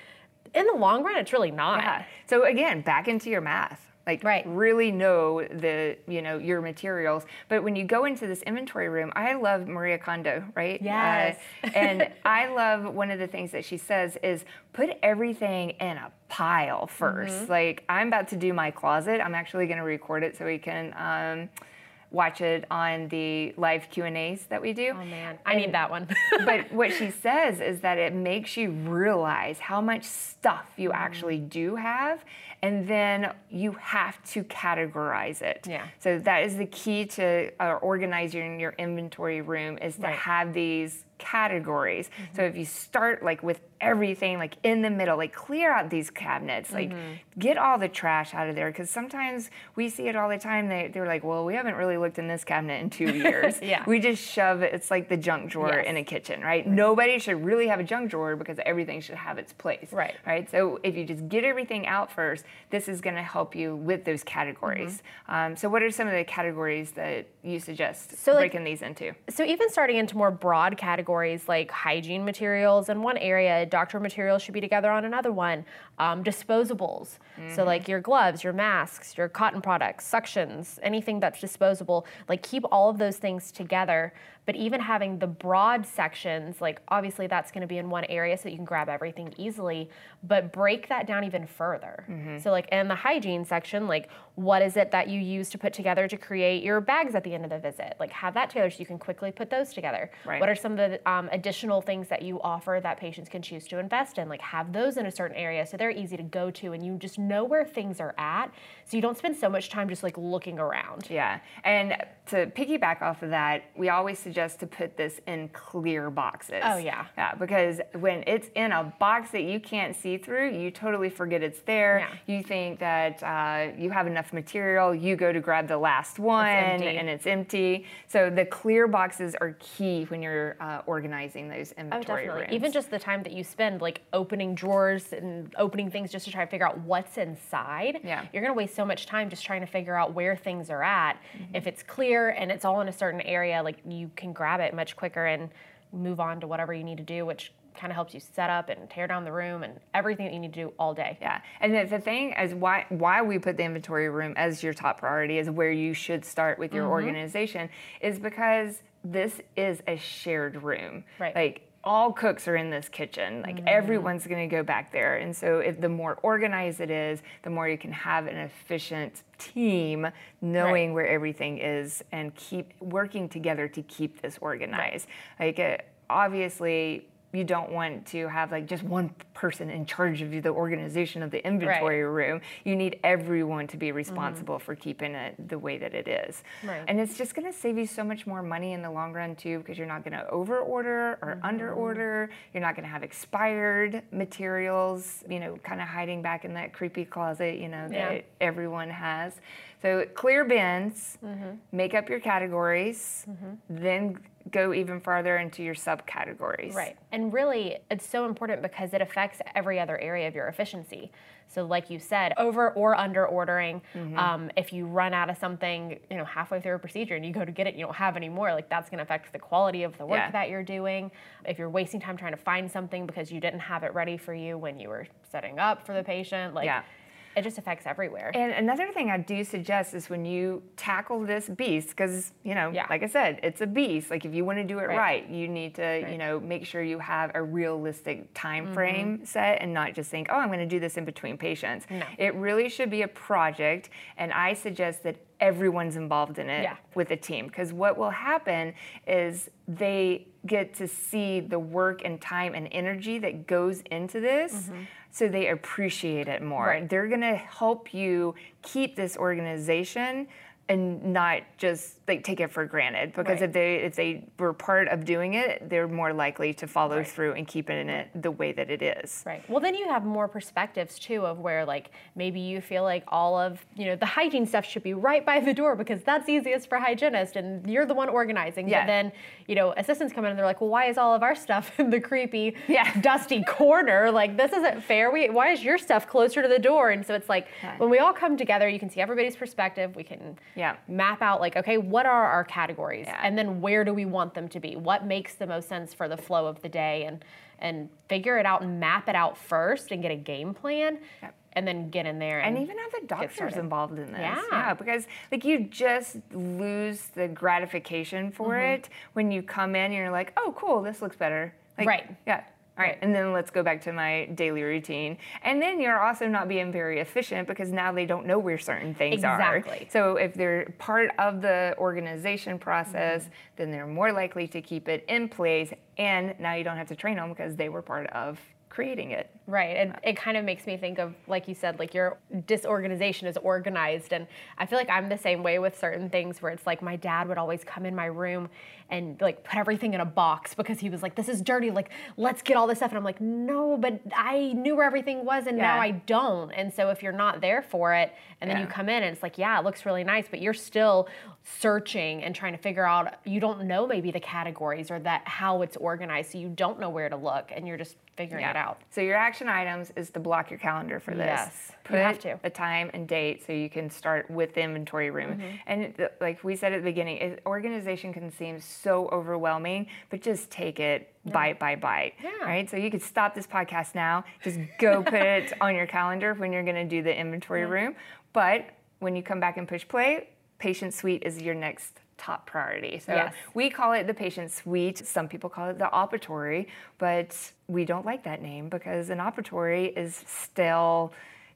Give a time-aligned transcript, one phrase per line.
[0.54, 1.82] in the long run, it's really not.
[1.82, 2.06] Yeah.
[2.28, 3.88] So again, back into your math.
[4.08, 4.44] Like right.
[4.48, 7.24] really know the you know your materials.
[7.50, 10.82] But when you go into this inventory room, I love Maria Kondo, right?
[10.82, 11.38] Yes.
[11.64, 14.44] Uh, and I love one of the things that she says is
[14.74, 17.52] put everything in a pile 1st mm-hmm.
[17.52, 19.22] Like I'm about to do my closet.
[19.22, 20.94] I'm actually going to record it so we can.
[20.98, 21.50] Um,
[22.12, 24.92] watch it on the live Q and A's that we do.
[24.94, 26.08] Oh man, I and, need that one.
[26.46, 30.96] but what she says is that it makes you realize how much stuff you mm.
[30.96, 32.24] actually do have,
[32.62, 35.66] and then you have to categorize it.
[35.68, 35.88] Yeah.
[36.00, 40.16] So that is the key to uh, organizing your inventory room is to right.
[40.16, 42.10] have these categories.
[42.10, 42.36] Mm-hmm.
[42.36, 46.10] So if you start like with everything like in the middle, like clear out these
[46.10, 47.40] cabinets, like mm-hmm.
[47.40, 48.72] get all the trash out of there.
[48.72, 50.68] Because sometimes we see it all the time.
[50.68, 53.60] They, they're like, well, we haven't really looked in this cabinet in two years.
[53.62, 53.84] yeah.
[53.86, 54.74] We just shove it.
[54.74, 55.88] It's like the junk drawer yes.
[55.88, 56.66] in a kitchen, right?
[56.66, 59.90] Nobody should really have a junk drawer because everything should have its place.
[59.92, 60.16] Right.
[60.26, 60.50] Right.
[60.50, 64.06] So if you just get everything out first, this is going to help you with
[64.06, 65.02] those categories.
[65.28, 65.34] Mm-hmm.
[65.34, 68.82] Um, so what are some of the categories that you suggest so breaking like, these
[68.82, 69.14] into?
[69.30, 74.44] So even starting into more broad categories like hygiene materials in one area, doctor materials
[74.44, 75.66] should be together on another one.
[75.98, 77.56] Um, disposables, mm-hmm.
[77.56, 82.06] so like your gloves, your masks, your cotton products, suctions, anything that's disposable.
[82.30, 84.14] Like keep all of those things together
[84.52, 88.38] but even having the broad sections, like obviously that's going to be in one area
[88.38, 89.90] so you can grab everything easily,
[90.24, 92.04] but break that down even further.
[92.10, 92.38] Mm-hmm.
[92.40, 95.72] So, like in the hygiene section, like what is it that you use to put
[95.72, 97.96] together to create your bags at the end of the visit?
[97.98, 100.12] Like have that tailored so you can quickly put those together.
[100.26, 100.42] Right.
[100.42, 103.70] What are some of the um, additional things that you offer that patients can choose
[103.70, 104.28] to invest in?
[104.28, 106.98] Like have those in a certain area so they're easy to go to and you
[106.98, 108.52] just know where things are at
[108.92, 111.08] so you don't spend so much time just like looking around.
[111.10, 111.40] Yeah.
[111.64, 111.96] And
[112.28, 116.62] to piggyback off of that, we always suggest to put this in clear boxes.
[116.62, 117.06] Oh, yeah.
[117.18, 121.42] Yeah, because when it's in a box that you can't see through, you totally forget
[121.42, 122.00] it's there.
[122.00, 122.36] Yeah.
[122.36, 126.46] You think that uh, you have enough material, you go to grab the last one
[126.50, 126.98] empty.
[126.98, 127.86] and it's empty.
[128.10, 132.24] So the clear boxes are key when you're uh, organizing those inventory.
[132.24, 132.42] Oh, definitely.
[132.42, 132.54] rooms.
[132.54, 136.32] Even just the time that you spend like opening drawers and opening things just to
[136.32, 138.02] try to figure out what's inside.
[138.04, 138.26] Yeah.
[138.34, 141.18] You're gonna waste so much time just trying to figure out where things are at.
[141.36, 141.56] Mm-hmm.
[141.56, 144.74] If it's clear and it's all in a certain area, like you can grab it
[144.74, 145.50] much quicker and
[145.94, 148.70] move on to whatever you need to do, which kind of helps you set up
[148.70, 151.18] and tear down the room and everything that you need to do all day.
[151.22, 155.00] Yeah, and the, thing is why why we put the inventory room as your top
[155.00, 156.78] priority is where you should start with Mm-hmm.
[156.78, 157.70] your organization
[158.02, 161.04] is because this is a shared room.
[161.20, 161.36] Right.
[161.36, 163.42] Like all cooks are in this kitchen.
[163.42, 167.22] Like everyone's going to go back there, and so if the more organized it is,
[167.44, 170.08] the more you can have an efficient team
[170.42, 175.08] knowing where everything is and keep working together to keep this organized.
[175.40, 175.78] Like uh,
[176.10, 181.24] obviously you don't want to have like just one person in charge of the organization
[181.24, 182.42] of the inventory room.
[182.64, 183.98] You need everyone to be mm-hmm.
[183.98, 186.44] responsible for keeping it the way that it is.
[186.64, 186.84] Right.
[186.88, 189.36] And it's just going to save you so much more money in the long run
[189.36, 191.46] too because you're not going to over order or mm-hmm.
[191.46, 192.30] under order.
[192.54, 196.74] You're not going to have expired materials, you know, kind of hiding back in that
[196.74, 198.10] creepy closet, you know, Yeah.
[198.10, 199.34] that everyone has.
[199.82, 201.18] So clear bins,
[201.72, 203.26] make up your categories,
[203.70, 204.18] then
[204.52, 206.74] go even farther into your subcategories.
[206.74, 206.98] Right.
[207.12, 211.12] And really, it's so important because it affects every other area of your efficiency.
[211.48, 214.18] So, like you said, over or under ordering, Mm-hmm.
[214.18, 217.34] um, if you run out of something, you know, halfway through a procedure and you
[217.34, 219.40] go to get it, you don't have any more, like that's going to affect the
[219.40, 220.32] quality of the work Yeah.
[220.32, 221.12] that you're doing.
[221.46, 224.34] If you're wasting time trying to find something because you didn't have it ready for
[224.34, 226.84] you when you were setting up for the patient, like Yeah.
[227.36, 228.32] It just affects everywhere.
[228.36, 232.72] And another thing I do suggest is when you tackle this beast, because you know,
[232.74, 232.88] Yeah.
[232.90, 234.10] like I said, it's a beast.
[234.12, 235.30] Like if you want to do it right, Right.
[235.30, 238.74] you need to, you know, make sure you have a realistic time Mm-hmm.
[238.74, 241.86] frame set and not just think, oh, I'm going to do this in between patients.
[241.90, 242.06] No.
[242.18, 246.78] It really should be a project, and I suggest that everyone's involved in it Yeah.
[246.96, 247.48] with a team.
[247.48, 248.74] Because what will happen
[249.08, 254.70] is they get to see the work and time and energy that goes into this.
[255.10, 256.68] So they appreciate it more.
[256.68, 256.82] Mm-hmm.
[256.82, 256.90] Right.
[256.90, 260.28] They're to help you keep this organization
[260.70, 263.50] and not just like take it for granted because Right.
[263.50, 267.08] if they if they were part of doing it they're more likely to follow Right.
[267.08, 269.44] through and keep it in it the way that it is Right.
[269.50, 273.38] Well, then you have more perspectives too of where like maybe you feel like all
[273.38, 276.70] of you know the hygiene stuff should be right by the door because that's easiest
[276.70, 278.70] for hygienist and you're the one organizing.
[278.70, 278.82] Yeah.
[278.82, 279.12] But then
[279.48, 281.72] you know assistants come in and they're like, well, why is all of our stuff
[281.80, 282.90] in the creepy, Yeah.
[283.02, 284.10] dusty corner?
[284.12, 285.12] Like this isn't fair.
[285.12, 286.92] We why is your stuff closer to the door?
[286.92, 287.78] And so it's like Yeah.
[287.78, 289.96] when we all come together, you can see everybody's perspective.
[289.96, 290.76] We can Yeah.
[290.88, 293.20] map out like okay, what are our categories Yeah.
[293.24, 294.76] and then where do we want them to be?
[294.76, 297.24] What makes the most sense for the flow of the day and
[297.60, 300.98] and figure it out and map it out first and get a game plan
[301.54, 304.74] and then get in there and, and even have the doctors involved in this Yeah.
[304.74, 308.74] because like you just lose the gratification for Mm-hmm.
[308.74, 312.16] it when you come in and you're like oh cool this looks better like, Right.
[312.26, 312.44] yeah
[312.78, 315.18] all right, and then let's go back to my daily routine.
[315.44, 318.96] And then you're also not being very efficient because now they don't know where certain
[318.96, 319.46] things Exactly.
[319.46, 319.56] are.
[319.58, 319.88] Exactly.
[319.92, 323.32] So if they're part of the organization process, Mm-hmm.
[323.58, 325.72] then they're more likely to keep it in place.
[325.98, 329.30] And now you don't have to train them because they were part of creating it.
[329.48, 329.76] Right.
[329.76, 333.38] And it kind of makes me think of, like you said, like your disorganization is
[333.38, 334.14] organized.
[334.14, 336.96] And I feel like I'm the same way with certain things where it's like my
[336.96, 338.50] dad would always come in my room
[338.90, 341.72] and like put everything in a box because he was like, this is dirty.
[341.72, 342.92] Like, let's get all this stuff.
[342.92, 346.52] And I'm like, no, but I knew where everything was and now I don't.
[346.52, 349.24] And so if you're not there for it and then you come in and it's
[349.24, 351.08] like, yeah, it looks really nice, but you're still
[351.44, 355.62] searching and trying to figure out, you don't know maybe the categories or that how
[355.62, 356.32] it's organized.
[356.32, 358.82] So you don't know where to look and you're just figuring it out.
[358.90, 361.26] So your action items is to block your calendar for this.
[361.26, 362.40] Yes, Put you have to.
[362.44, 365.38] a time and date so you can start with the inventory room.
[365.38, 365.56] Mm-hmm.
[365.68, 370.52] And like we said at the beginning, it, organization can seem so overwhelming, but just
[370.52, 372.16] take it bite by bite.
[372.22, 372.44] Yeah.
[372.44, 372.70] Right.
[372.70, 374.26] So you could stop this podcast now.
[374.44, 377.96] Just go put it on your calendar when you're going to do the inventory room.
[378.34, 378.66] But
[379.00, 380.28] when you come back and push play,
[380.60, 383.00] patient suite is your next top priority.
[383.00, 383.34] So Yes.
[383.56, 385.00] we call it the patient suite.
[385.00, 386.68] Some people call it the operatory,
[387.00, 387.36] but
[387.68, 391.12] we don't like that name because an operatory is still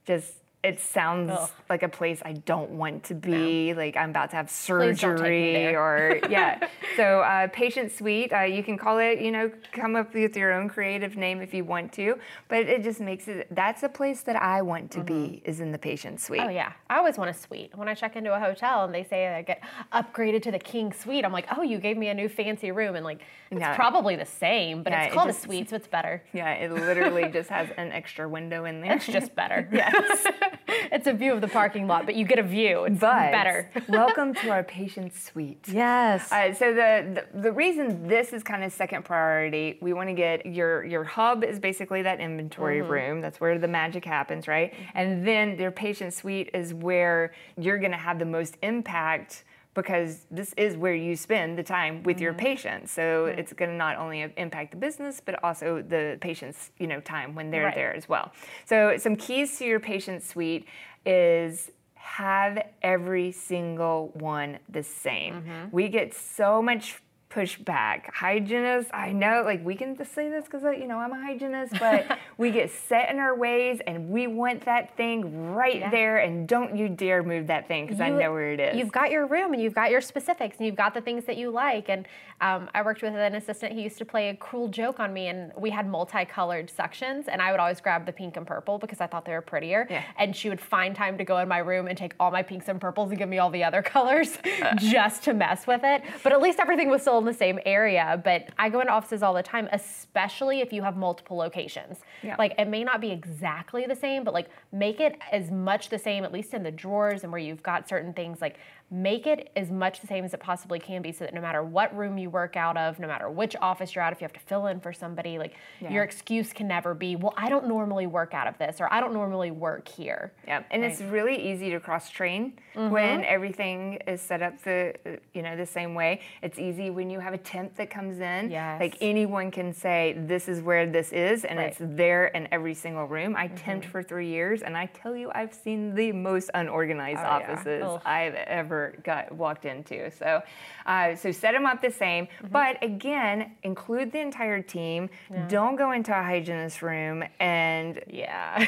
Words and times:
just 0.05 0.33
it 0.65 0.79
sounds 0.79 1.29
Ugh. 1.31 1.49
like 1.69 1.83
a 1.83 1.89
place 1.89 2.21
I 2.25 2.33
don't 2.33 2.71
want 2.71 3.03
to 3.05 3.13
be. 3.13 3.73
Like 3.75 3.95
I'm 3.95 4.09
about 4.09 4.31
to 4.31 4.37
have 4.37 4.47
Please 4.47 4.67
don't 4.67 4.87
take 4.89 4.91
me 4.91 4.95
surgery 4.95 5.75
or 5.75 6.19
yeah. 6.29 6.67
so 6.97 7.19
uh, 7.19 7.47
patient 7.49 7.91
suite, 7.91 8.33
uh, 8.33 8.41
you 8.41 8.63
can 8.63 8.75
call 8.77 8.97
it, 8.97 9.21
you 9.21 9.31
know, 9.31 9.51
come 9.71 9.95
up 9.95 10.13
with 10.15 10.35
your 10.35 10.53
own 10.53 10.67
creative 10.67 11.15
name 11.17 11.39
if 11.39 11.53
you 11.53 11.63
want 11.63 11.93
to, 11.93 12.17
but 12.47 12.59
it 12.59 12.83
just 12.83 12.99
makes 12.99 13.27
it, 13.27 13.47
that's 13.51 13.83
a 13.83 13.89
place 13.89 14.21
that 14.21 14.35
I 14.35 14.63
want 14.63 14.89
to 14.91 15.01
be, 15.03 15.41
is 15.45 15.59
in 15.59 15.71
the 15.71 15.77
patient 15.77 16.19
suite. 16.19 16.41
Oh 16.43 16.49
yeah, 16.49 16.73
I 16.89 16.97
always 16.97 17.17
want 17.17 17.29
a 17.29 17.33
suite. 17.33 17.71
When 17.77 17.87
I 17.87 17.93
check 17.93 18.15
into 18.15 18.33
a 18.33 18.39
hotel 18.39 18.85
and 18.85 18.93
they 18.93 19.03
say 19.03 19.27
I 19.27 19.43
get 19.43 19.61
upgraded 19.93 20.41
to 20.43 20.51
the 20.51 20.59
king 20.59 20.91
suite, 20.91 21.23
I'm 21.23 21.33
like, 21.33 21.45
oh, 21.55 21.61
you 21.61 21.77
gave 21.77 21.95
me 21.95 22.07
a 22.07 22.13
new 22.15 22.27
fancy 22.27 22.71
room, 22.71 22.95
and 22.95 23.05
like 23.05 23.21
it's 23.51 23.75
probably 23.75 24.15
the 24.15 24.25
same, 24.25 24.81
but 24.81 24.91
Yeah, 24.91 25.03
it's 25.03 25.13
it 25.13 25.15
called 25.15 25.29
just- 25.29 25.39
a 25.39 25.47
suite, 25.47 25.69
so 25.69 25.75
it's 25.75 25.87
better. 25.87 26.23
Yeah, 26.33 26.51
it 26.53 26.71
literally 26.71 27.29
just 27.29 27.49
has 27.49 27.69
an 27.77 27.91
extra 27.91 28.27
window 28.27 28.65
in 28.65 28.81
there. 28.81 28.93
It's 28.93 29.05
just 29.05 29.35
better. 29.35 29.69
yes. 29.71 30.25
it's 30.67 31.07
a 31.07 31.13
view 31.13 31.33
of 31.33 31.41
the 31.41 31.47
parking 31.47 31.87
lot, 31.87 32.05
but 32.05 32.15
you 32.15 32.25
get 32.25 32.39
a 32.39 32.43
view. 32.43 32.85
It's 32.85 32.99
But 32.99 33.31
better. 33.31 33.69
welcome 33.89 34.33
to 34.35 34.49
our 34.49 34.63
patient 34.63 35.13
suite. 35.15 35.65
Yes. 35.67 36.31
Uh, 36.31 36.53
so 36.53 36.73
the, 36.73 37.23
the 37.33 37.39
the 37.41 37.51
reason 37.51 38.07
this 38.07 38.33
is 38.33 38.43
kind 38.43 38.63
of 38.63 38.71
second 38.73 39.03
priority, 39.05 39.77
we 39.81 39.93
want 39.93 40.09
to 40.09 40.13
get 40.15 40.45
your 40.45 40.83
your 40.85 41.03
hub 41.03 41.43
is 41.43 41.59
basically 41.59 42.01
that 42.03 42.19
inventory 42.19 42.79
Mm-hmm. 42.81 42.91
room. 42.91 43.21
That's 43.21 43.39
where 43.39 43.57
the 43.57 43.67
magic 43.67 44.03
happens, 44.05 44.47
right? 44.47 44.73
And 44.93 45.25
then 45.27 45.57
your 45.59 45.71
patient 45.71 46.13
suite 46.13 46.49
is 46.53 46.73
where 46.73 47.33
you're 47.57 47.77
going 47.79 47.91
to 47.91 47.97
have 47.97 48.19
the 48.19 48.25
most 48.25 48.57
impact 48.63 49.43
because 49.75 50.25
this 50.31 50.53
is 50.57 50.75
where 50.75 50.95
you 50.95 51.15
spend 51.15 51.57
the 51.59 51.63
time 51.63 52.01
with 52.03 52.19
your 52.19 52.33
Mm-hmm. 52.33 52.39
patients. 52.39 52.91
So 52.91 53.25
it's 53.25 53.53
going 53.53 53.69
to 53.69 53.77
not 53.77 53.97
only 53.97 54.21
impact 54.37 54.71
the 54.71 54.77
business 54.77 55.21
but 55.23 55.43
also 55.43 55.83
the 55.87 56.17
patient's, 56.21 56.71
you 56.79 56.87
know, 56.87 56.99
time 57.01 57.35
when 57.35 57.51
they're 57.51 57.65
Right. 57.65 57.75
there 57.75 57.93
as 57.95 58.09
well. 58.09 58.31
So 58.65 58.97
some 58.97 59.15
keys 59.15 59.57
to 59.59 59.65
your 59.65 59.79
patient 59.79 60.23
suite 60.23 60.65
is 61.05 61.71
have 61.93 62.65
every 62.81 63.31
single 63.31 64.09
one 64.13 64.59
the 64.69 64.83
same. 64.83 65.33
Mm-hmm. 65.35 65.67
We 65.71 65.89
get 65.89 66.13
so 66.13 66.61
much 66.61 67.01
pushback. 67.35 68.09
Hygienists, 68.13 68.89
I 68.93 69.11
know, 69.11 69.41
like 69.43 69.63
we 69.65 69.75
can 69.75 69.95
just 69.97 70.13
say 70.13 70.29
this 70.29 70.45
because 70.45 70.63
you 70.63 70.87
know 70.87 70.97
I'm 70.97 71.11
a 71.11 71.21
hygienist, 71.21 71.73
but 71.79 72.17
we 72.37 72.51
get 72.51 72.71
set 72.71 73.09
in 73.09 73.19
our 73.19 73.35
ways 73.35 73.81
and 73.85 74.09
we 74.09 74.27
want 74.27 74.63
that 74.65 74.95
thing 74.95 75.51
right 75.53 75.79
Yeah. 75.79 75.89
there, 75.89 76.17
and 76.19 76.47
don't 76.47 76.77
you 76.77 76.87
dare 76.87 77.23
move 77.23 77.47
that 77.47 77.67
thing 77.67 77.85
because 77.85 77.99
I 77.99 78.09
know 78.09 78.31
where 78.31 78.51
it 78.53 78.59
is. 78.59 78.77
You've 78.77 78.91
got 78.91 79.11
your 79.11 79.27
room 79.27 79.53
and 79.53 79.61
you've 79.61 79.75
got 79.75 79.91
your 79.91 80.01
specifics 80.01 80.57
and 80.57 80.65
you've 80.65 80.75
got 80.75 80.93
the 80.93 81.01
things 81.01 81.25
that 81.25 81.37
you 81.37 81.49
like. 81.51 81.89
And 81.89 82.07
um, 82.41 82.69
I 82.73 82.81
worked 82.81 83.01
with 83.01 83.13
an 83.15 83.35
assistant 83.35 83.73
who 83.73 83.79
used 83.81 83.97
to 83.97 84.05
play 84.05 84.29
a 84.29 84.35
cruel 84.35 84.67
joke 84.69 84.99
on 84.99 85.13
me, 85.13 85.27
and 85.27 85.51
we 85.57 85.69
had 85.69 85.87
multicolored 85.87 86.71
suctions, 86.75 87.25
and 87.27 87.41
I 87.41 87.51
would 87.51 87.59
always 87.59 87.81
grab 87.81 88.05
the 88.05 88.13
pink 88.13 88.37
and 88.37 88.47
purple 88.47 88.77
because 88.77 89.01
I 89.01 89.07
thought 89.07 89.25
they 89.25 89.33
were 89.33 89.41
prettier. 89.41 89.87
Yeah. 89.89 90.03
And 90.17 90.35
she 90.35 90.49
would 90.49 90.61
find 90.61 90.95
time 90.95 91.17
to 91.17 91.23
go 91.25 91.37
in 91.39 91.47
my 91.47 91.57
room 91.59 91.87
and 91.87 91.97
take 91.97 92.13
all 92.19 92.31
my 92.31 92.43
pinks 92.43 92.67
and 92.69 92.79
purples 92.79 93.09
and 93.09 93.17
give 93.19 93.27
me 93.29 93.39
all 93.39 93.49
the 93.49 93.63
other 93.63 93.81
colors 93.95 94.37
just 94.77 95.23
to 95.23 95.33
mess 95.33 95.67
with 95.67 95.81
it. 95.83 96.01
But 96.23 96.31
at 96.33 96.41
least 96.41 96.59
everything 96.59 96.89
was 96.89 97.01
still 97.01 97.21
in 97.25 97.31
the 97.33 97.37
same 97.37 97.59
area. 97.65 98.21
But 98.23 98.49
I 98.57 98.69
go 98.69 98.79
into 98.79 98.93
offices 98.93 99.23
all 99.23 99.33
the 99.33 99.43
time, 99.43 99.67
especially 99.71 100.61
if 100.61 100.71
you 100.71 100.83
have 100.83 100.95
multiple 100.95 101.37
locations. 101.37 101.99
Yeah. 102.23 102.35
Like 102.37 102.53
it 102.57 102.67
may 102.67 102.83
not 102.83 103.01
be 103.01 103.11
exactly 103.11 103.85
the 103.85 103.95
same, 103.95 104.23
but 104.23 104.33
like 104.33 104.49
make 104.71 104.99
it 104.99 105.17
as 105.31 105.51
much 105.51 105.89
the 105.89 105.99
same, 105.99 106.23
at 106.23 106.31
least 106.31 106.53
in 106.53 106.63
the 106.63 106.71
drawers 106.71 107.23
and 107.23 107.31
where 107.31 107.41
you've 107.41 107.63
got 107.63 107.89
certain 107.89 108.13
things, 108.13 108.41
like 108.41 108.57
make 108.95 109.27
it 109.27 109.49
as 109.55 109.69
much 109.69 109.99
the 109.99 110.07
same 110.07 110.23
as 110.23 110.33
it 110.33 110.39
possibly 110.39 110.79
can 110.79 111.01
be 111.01 111.11
so 111.11 111.25
that 111.25 111.33
no 111.33 111.41
matter 111.41 111.61
what 111.63 111.95
room 111.95 112.17
you 112.17 112.29
work 112.29 112.55
out 112.55 112.77
of, 112.77 112.97
no 112.97 113.07
matter 113.07 113.29
which 113.29 113.55
office 113.61 113.93
you're 113.93 114.03
at, 114.03 114.13
if 114.13 114.21
you 114.21 114.25
have 114.25 114.33
to 114.33 114.39
fill 114.39 114.67
in 114.67 114.79
for 114.79 114.93
somebody, 114.93 115.37
like 115.37 115.53
Yeah. 115.81 115.91
your 115.91 116.03
excuse 116.03 116.53
can 116.53 116.67
never 116.67 116.93
be, 116.93 117.15
well, 117.15 117.33
I 117.35 117.49
don't 117.49 117.67
normally 117.67 118.07
work 118.07 118.33
out 118.33 118.47
of 118.47 118.57
this 118.57 118.79
or 118.79 118.91
I 118.91 119.01
don't 119.01 119.13
normally 119.13 119.51
work 119.51 119.87
here. 119.87 120.31
Yeah, 120.47 120.63
and 120.71 120.83
it's 120.83 121.01
really 121.01 121.35
easy 121.35 121.71
to 121.71 121.79
cross 121.79 122.09
train 122.09 122.53
mm-hmm. 122.73 122.89
when 122.91 123.25
everything 123.25 123.95
is 124.07 124.21
set 124.21 124.41
up 124.41 124.61
the 124.63 124.93
you 125.33 125.41
know 125.41 125.57
the 125.57 125.65
same 125.65 125.93
way. 125.93 126.21
It's 126.41 126.57
easy 126.57 126.89
when 126.89 127.09
you 127.09 127.19
have 127.19 127.33
a 127.33 127.37
temp 127.37 127.75
that 127.75 127.89
comes 127.89 128.19
in. 128.19 128.49
Yes. 128.49 128.79
Like 128.79 128.97
anyone 129.01 129.51
can 129.51 129.73
say 129.73 130.15
this 130.17 130.47
is 130.47 130.61
where 130.61 130.85
this 130.85 131.11
is, 131.11 131.43
and 131.43 131.59
Right. 131.59 131.67
it's 131.67 131.79
there 131.81 132.27
in 132.27 132.47
every 132.51 132.73
single 132.73 133.05
room. 133.05 133.35
I 133.35 133.47
mm-hmm. 133.47 133.69
temped 133.69 133.85
for 133.85 134.01
three 134.03 134.27
years, 134.27 134.61
and 134.61 134.77
I 134.77 134.85
tell 134.87 135.15
you, 135.15 135.31
I've 135.33 135.53
seen 135.53 135.95
the 135.95 136.11
most 136.11 136.49
unorganized 136.53 137.19
Oh, 137.21 137.27
offices 137.27 137.83
Ugh. 137.83 138.01
I've 138.05 138.35
ever 138.35 138.84
got 139.03 139.31
walked 139.31 139.65
into. 139.65 140.09
So, 140.11 140.41
uh, 140.85 141.15
so 141.15 141.31
set 141.31 141.51
them 141.53 141.65
up 141.65 141.81
the 141.81 141.91
same, 141.91 142.25
Mm-hmm. 142.25 142.47
but 142.51 142.81
again, 142.83 143.51
include 143.63 144.11
the 144.11 144.19
entire 144.19 144.61
team. 144.61 145.09
Don't 145.47 145.75
go 145.75 145.91
into 145.91 146.11
a 146.11 146.23
hygienist 146.23 146.81
room 146.81 147.23
and 147.39 148.01
Yeah. 148.07 148.59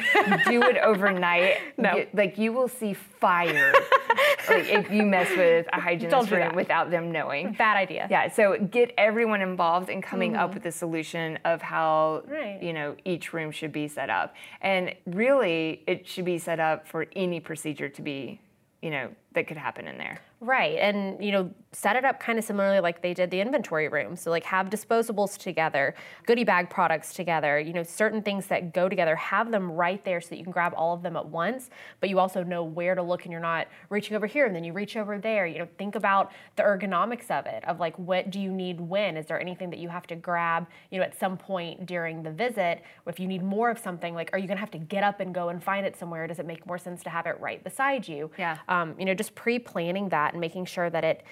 do 0.48 0.62
it 0.62 0.76
overnight. 0.78 1.56
No. 1.78 1.96
you- 1.96 2.06
like 2.12 2.38
you 2.38 2.52
will 2.52 2.68
see 2.68 2.94
fire. 2.94 3.72
like 4.48 4.68
if 4.68 4.90
you 4.90 5.04
mess 5.04 5.28
with 5.36 5.66
a 5.72 5.80
hygienist 5.86 6.28
do 6.28 6.34
room 6.36 6.44
that. 6.48 6.54
without 6.56 6.90
them 6.90 7.12
knowing. 7.12 7.52
Bad 7.52 7.76
idea. 7.76 8.06
Yeah, 8.10 8.28
so 8.28 8.56
get 8.58 8.92
everyone 8.98 9.40
involved 9.42 9.88
in 9.90 10.02
coming 10.02 10.34
up 10.36 10.54
with 10.54 10.66
a 10.66 10.72
solution 10.72 11.38
of 11.44 11.62
how 11.62 12.22
Mm-hmm. 12.24 12.32
Right. 12.32 12.62
you 12.62 12.72
know 12.72 12.96
each 13.04 13.32
room 13.32 13.50
should 13.50 13.72
be 13.72 13.86
set 13.88 14.10
up. 14.10 14.34
And 14.60 14.94
really 15.06 15.82
it 15.86 16.06
should 16.08 16.24
be 16.24 16.38
set 16.38 16.58
up 16.60 16.86
for 16.88 17.06
any 17.14 17.40
procedure 17.40 17.88
to 17.88 18.02
be, 18.02 18.40
you 18.82 18.90
know, 18.90 19.10
that 19.34 19.46
could 19.46 19.56
happen 19.56 19.86
in 19.86 19.98
there. 19.98 20.20
Right. 20.40 20.78
And, 20.78 21.22
you 21.22 21.32
know, 21.32 21.50
set 21.72 21.96
it 21.96 22.04
up 22.04 22.20
kind 22.20 22.38
of 22.38 22.44
similarly 22.44 22.78
like 22.78 23.02
they 23.02 23.12
did 23.12 23.30
the 23.30 23.40
inventory 23.40 23.88
room. 23.88 24.14
So, 24.14 24.30
like, 24.30 24.44
have 24.44 24.70
disposables 24.70 25.36
together, 25.36 25.96
goodie 26.26 26.44
bag 26.44 26.70
products 26.70 27.12
together, 27.12 27.58
you 27.58 27.72
know, 27.72 27.82
certain 27.82 28.22
things 28.22 28.46
that 28.46 28.72
go 28.72 28.88
together, 28.88 29.16
have 29.16 29.50
them 29.50 29.72
right 29.72 30.02
there 30.04 30.20
so 30.20 30.28
that 30.30 30.36
you 30.36 30.44
can 30.44 30.52
grab 30.52 30.72
all 30.76 30.94
of 30.94 31.02
them 31.02 31.16
at 31.16 31.26
once, 31.26 31.70
but 32.00 32.08
you 32.08 32.20
also 32.20 32.44
know 32.44 32.62
where 32.62 32.94
to 32.94 33.02
look 33.02 33.24
and 33.24 33.32
you're 33.32 33.40
not 33.40 33.66
reaching 33.90 34.16
over 34.16 34.26
here 34.26 34.46
and 34.46 34.54
then 34.54 34.62
you 34.62 34.72
reach 34.72 34.96
over 34.96 35.18
there. 35.18 35.44
You 35.44 35.58
know, 35.58 35.68
think 35.76 35.96
about 35.96 36.30
the 36.54 36.62
ergonomics 36.62 37.30
of 37.32 37.46
it, 37.46 37.64
of 37.64 37.80
like, 37.80 37.98
what 37.98 38.30
do 38.30 38.40
you 38.40 38.52
need 38.52 38.80
when? 38.80 39.16
Is 39.16 39.26
there 39.26 39.40
anything 39.40 39.70
that 39.70 39.80
you 39.80 39.88
have 39.88 40.06
to 40.06 40.14
grab, 40.14 40.68
you 40.92 40.98
know, 40.98 41.04
at 41.04 41.18
some 41.18 41.36
point 41.36 41.84
during 41.84 42.22
the 42.22 42.30
visit? 42.30 42.82
If 43.08 43.18
you 43.18 43.26
need 43.26 43.42
more 43.42 43.70
of 43.70 43.78
something, 43.78 44.14
like, 44.14 44.30
are 44.32 44.38
you 44.38 44.46
going 44.46 44.56
to 44.56 44.60
have 44.60 44.70
to 44.70 44.78
get 44.78 45.02
up 45.02 45.18
and 45.18 45.34
go 45.34 45.48
and 45.48 45.62
find 45.62 45.84
it 45.84 45.96
somewhere? 45.96 46.28
Does 46.28 46.38
it 46.38 46.46
make 46.46 46.64
more 46.64 46.78
sense 46.78 47.02
to 47.02 47.10
have 47.10 47.26
it 47.26 47.40
right 47.40 47.62
beside 47.64 48.06
you? 48.06 48.30
Yeah. 48.38 48.58
um, 48.68 48.94
you 48.98 49.04
know, 49.04 49.14
just 49.14 49.34
pre-planning 49.34 50.08
that 50.10 50.27
and 50.32 50.40
making 50.40 50.64
sure 50.66 50.90
that 50.90 51.04
it 51.04 51.22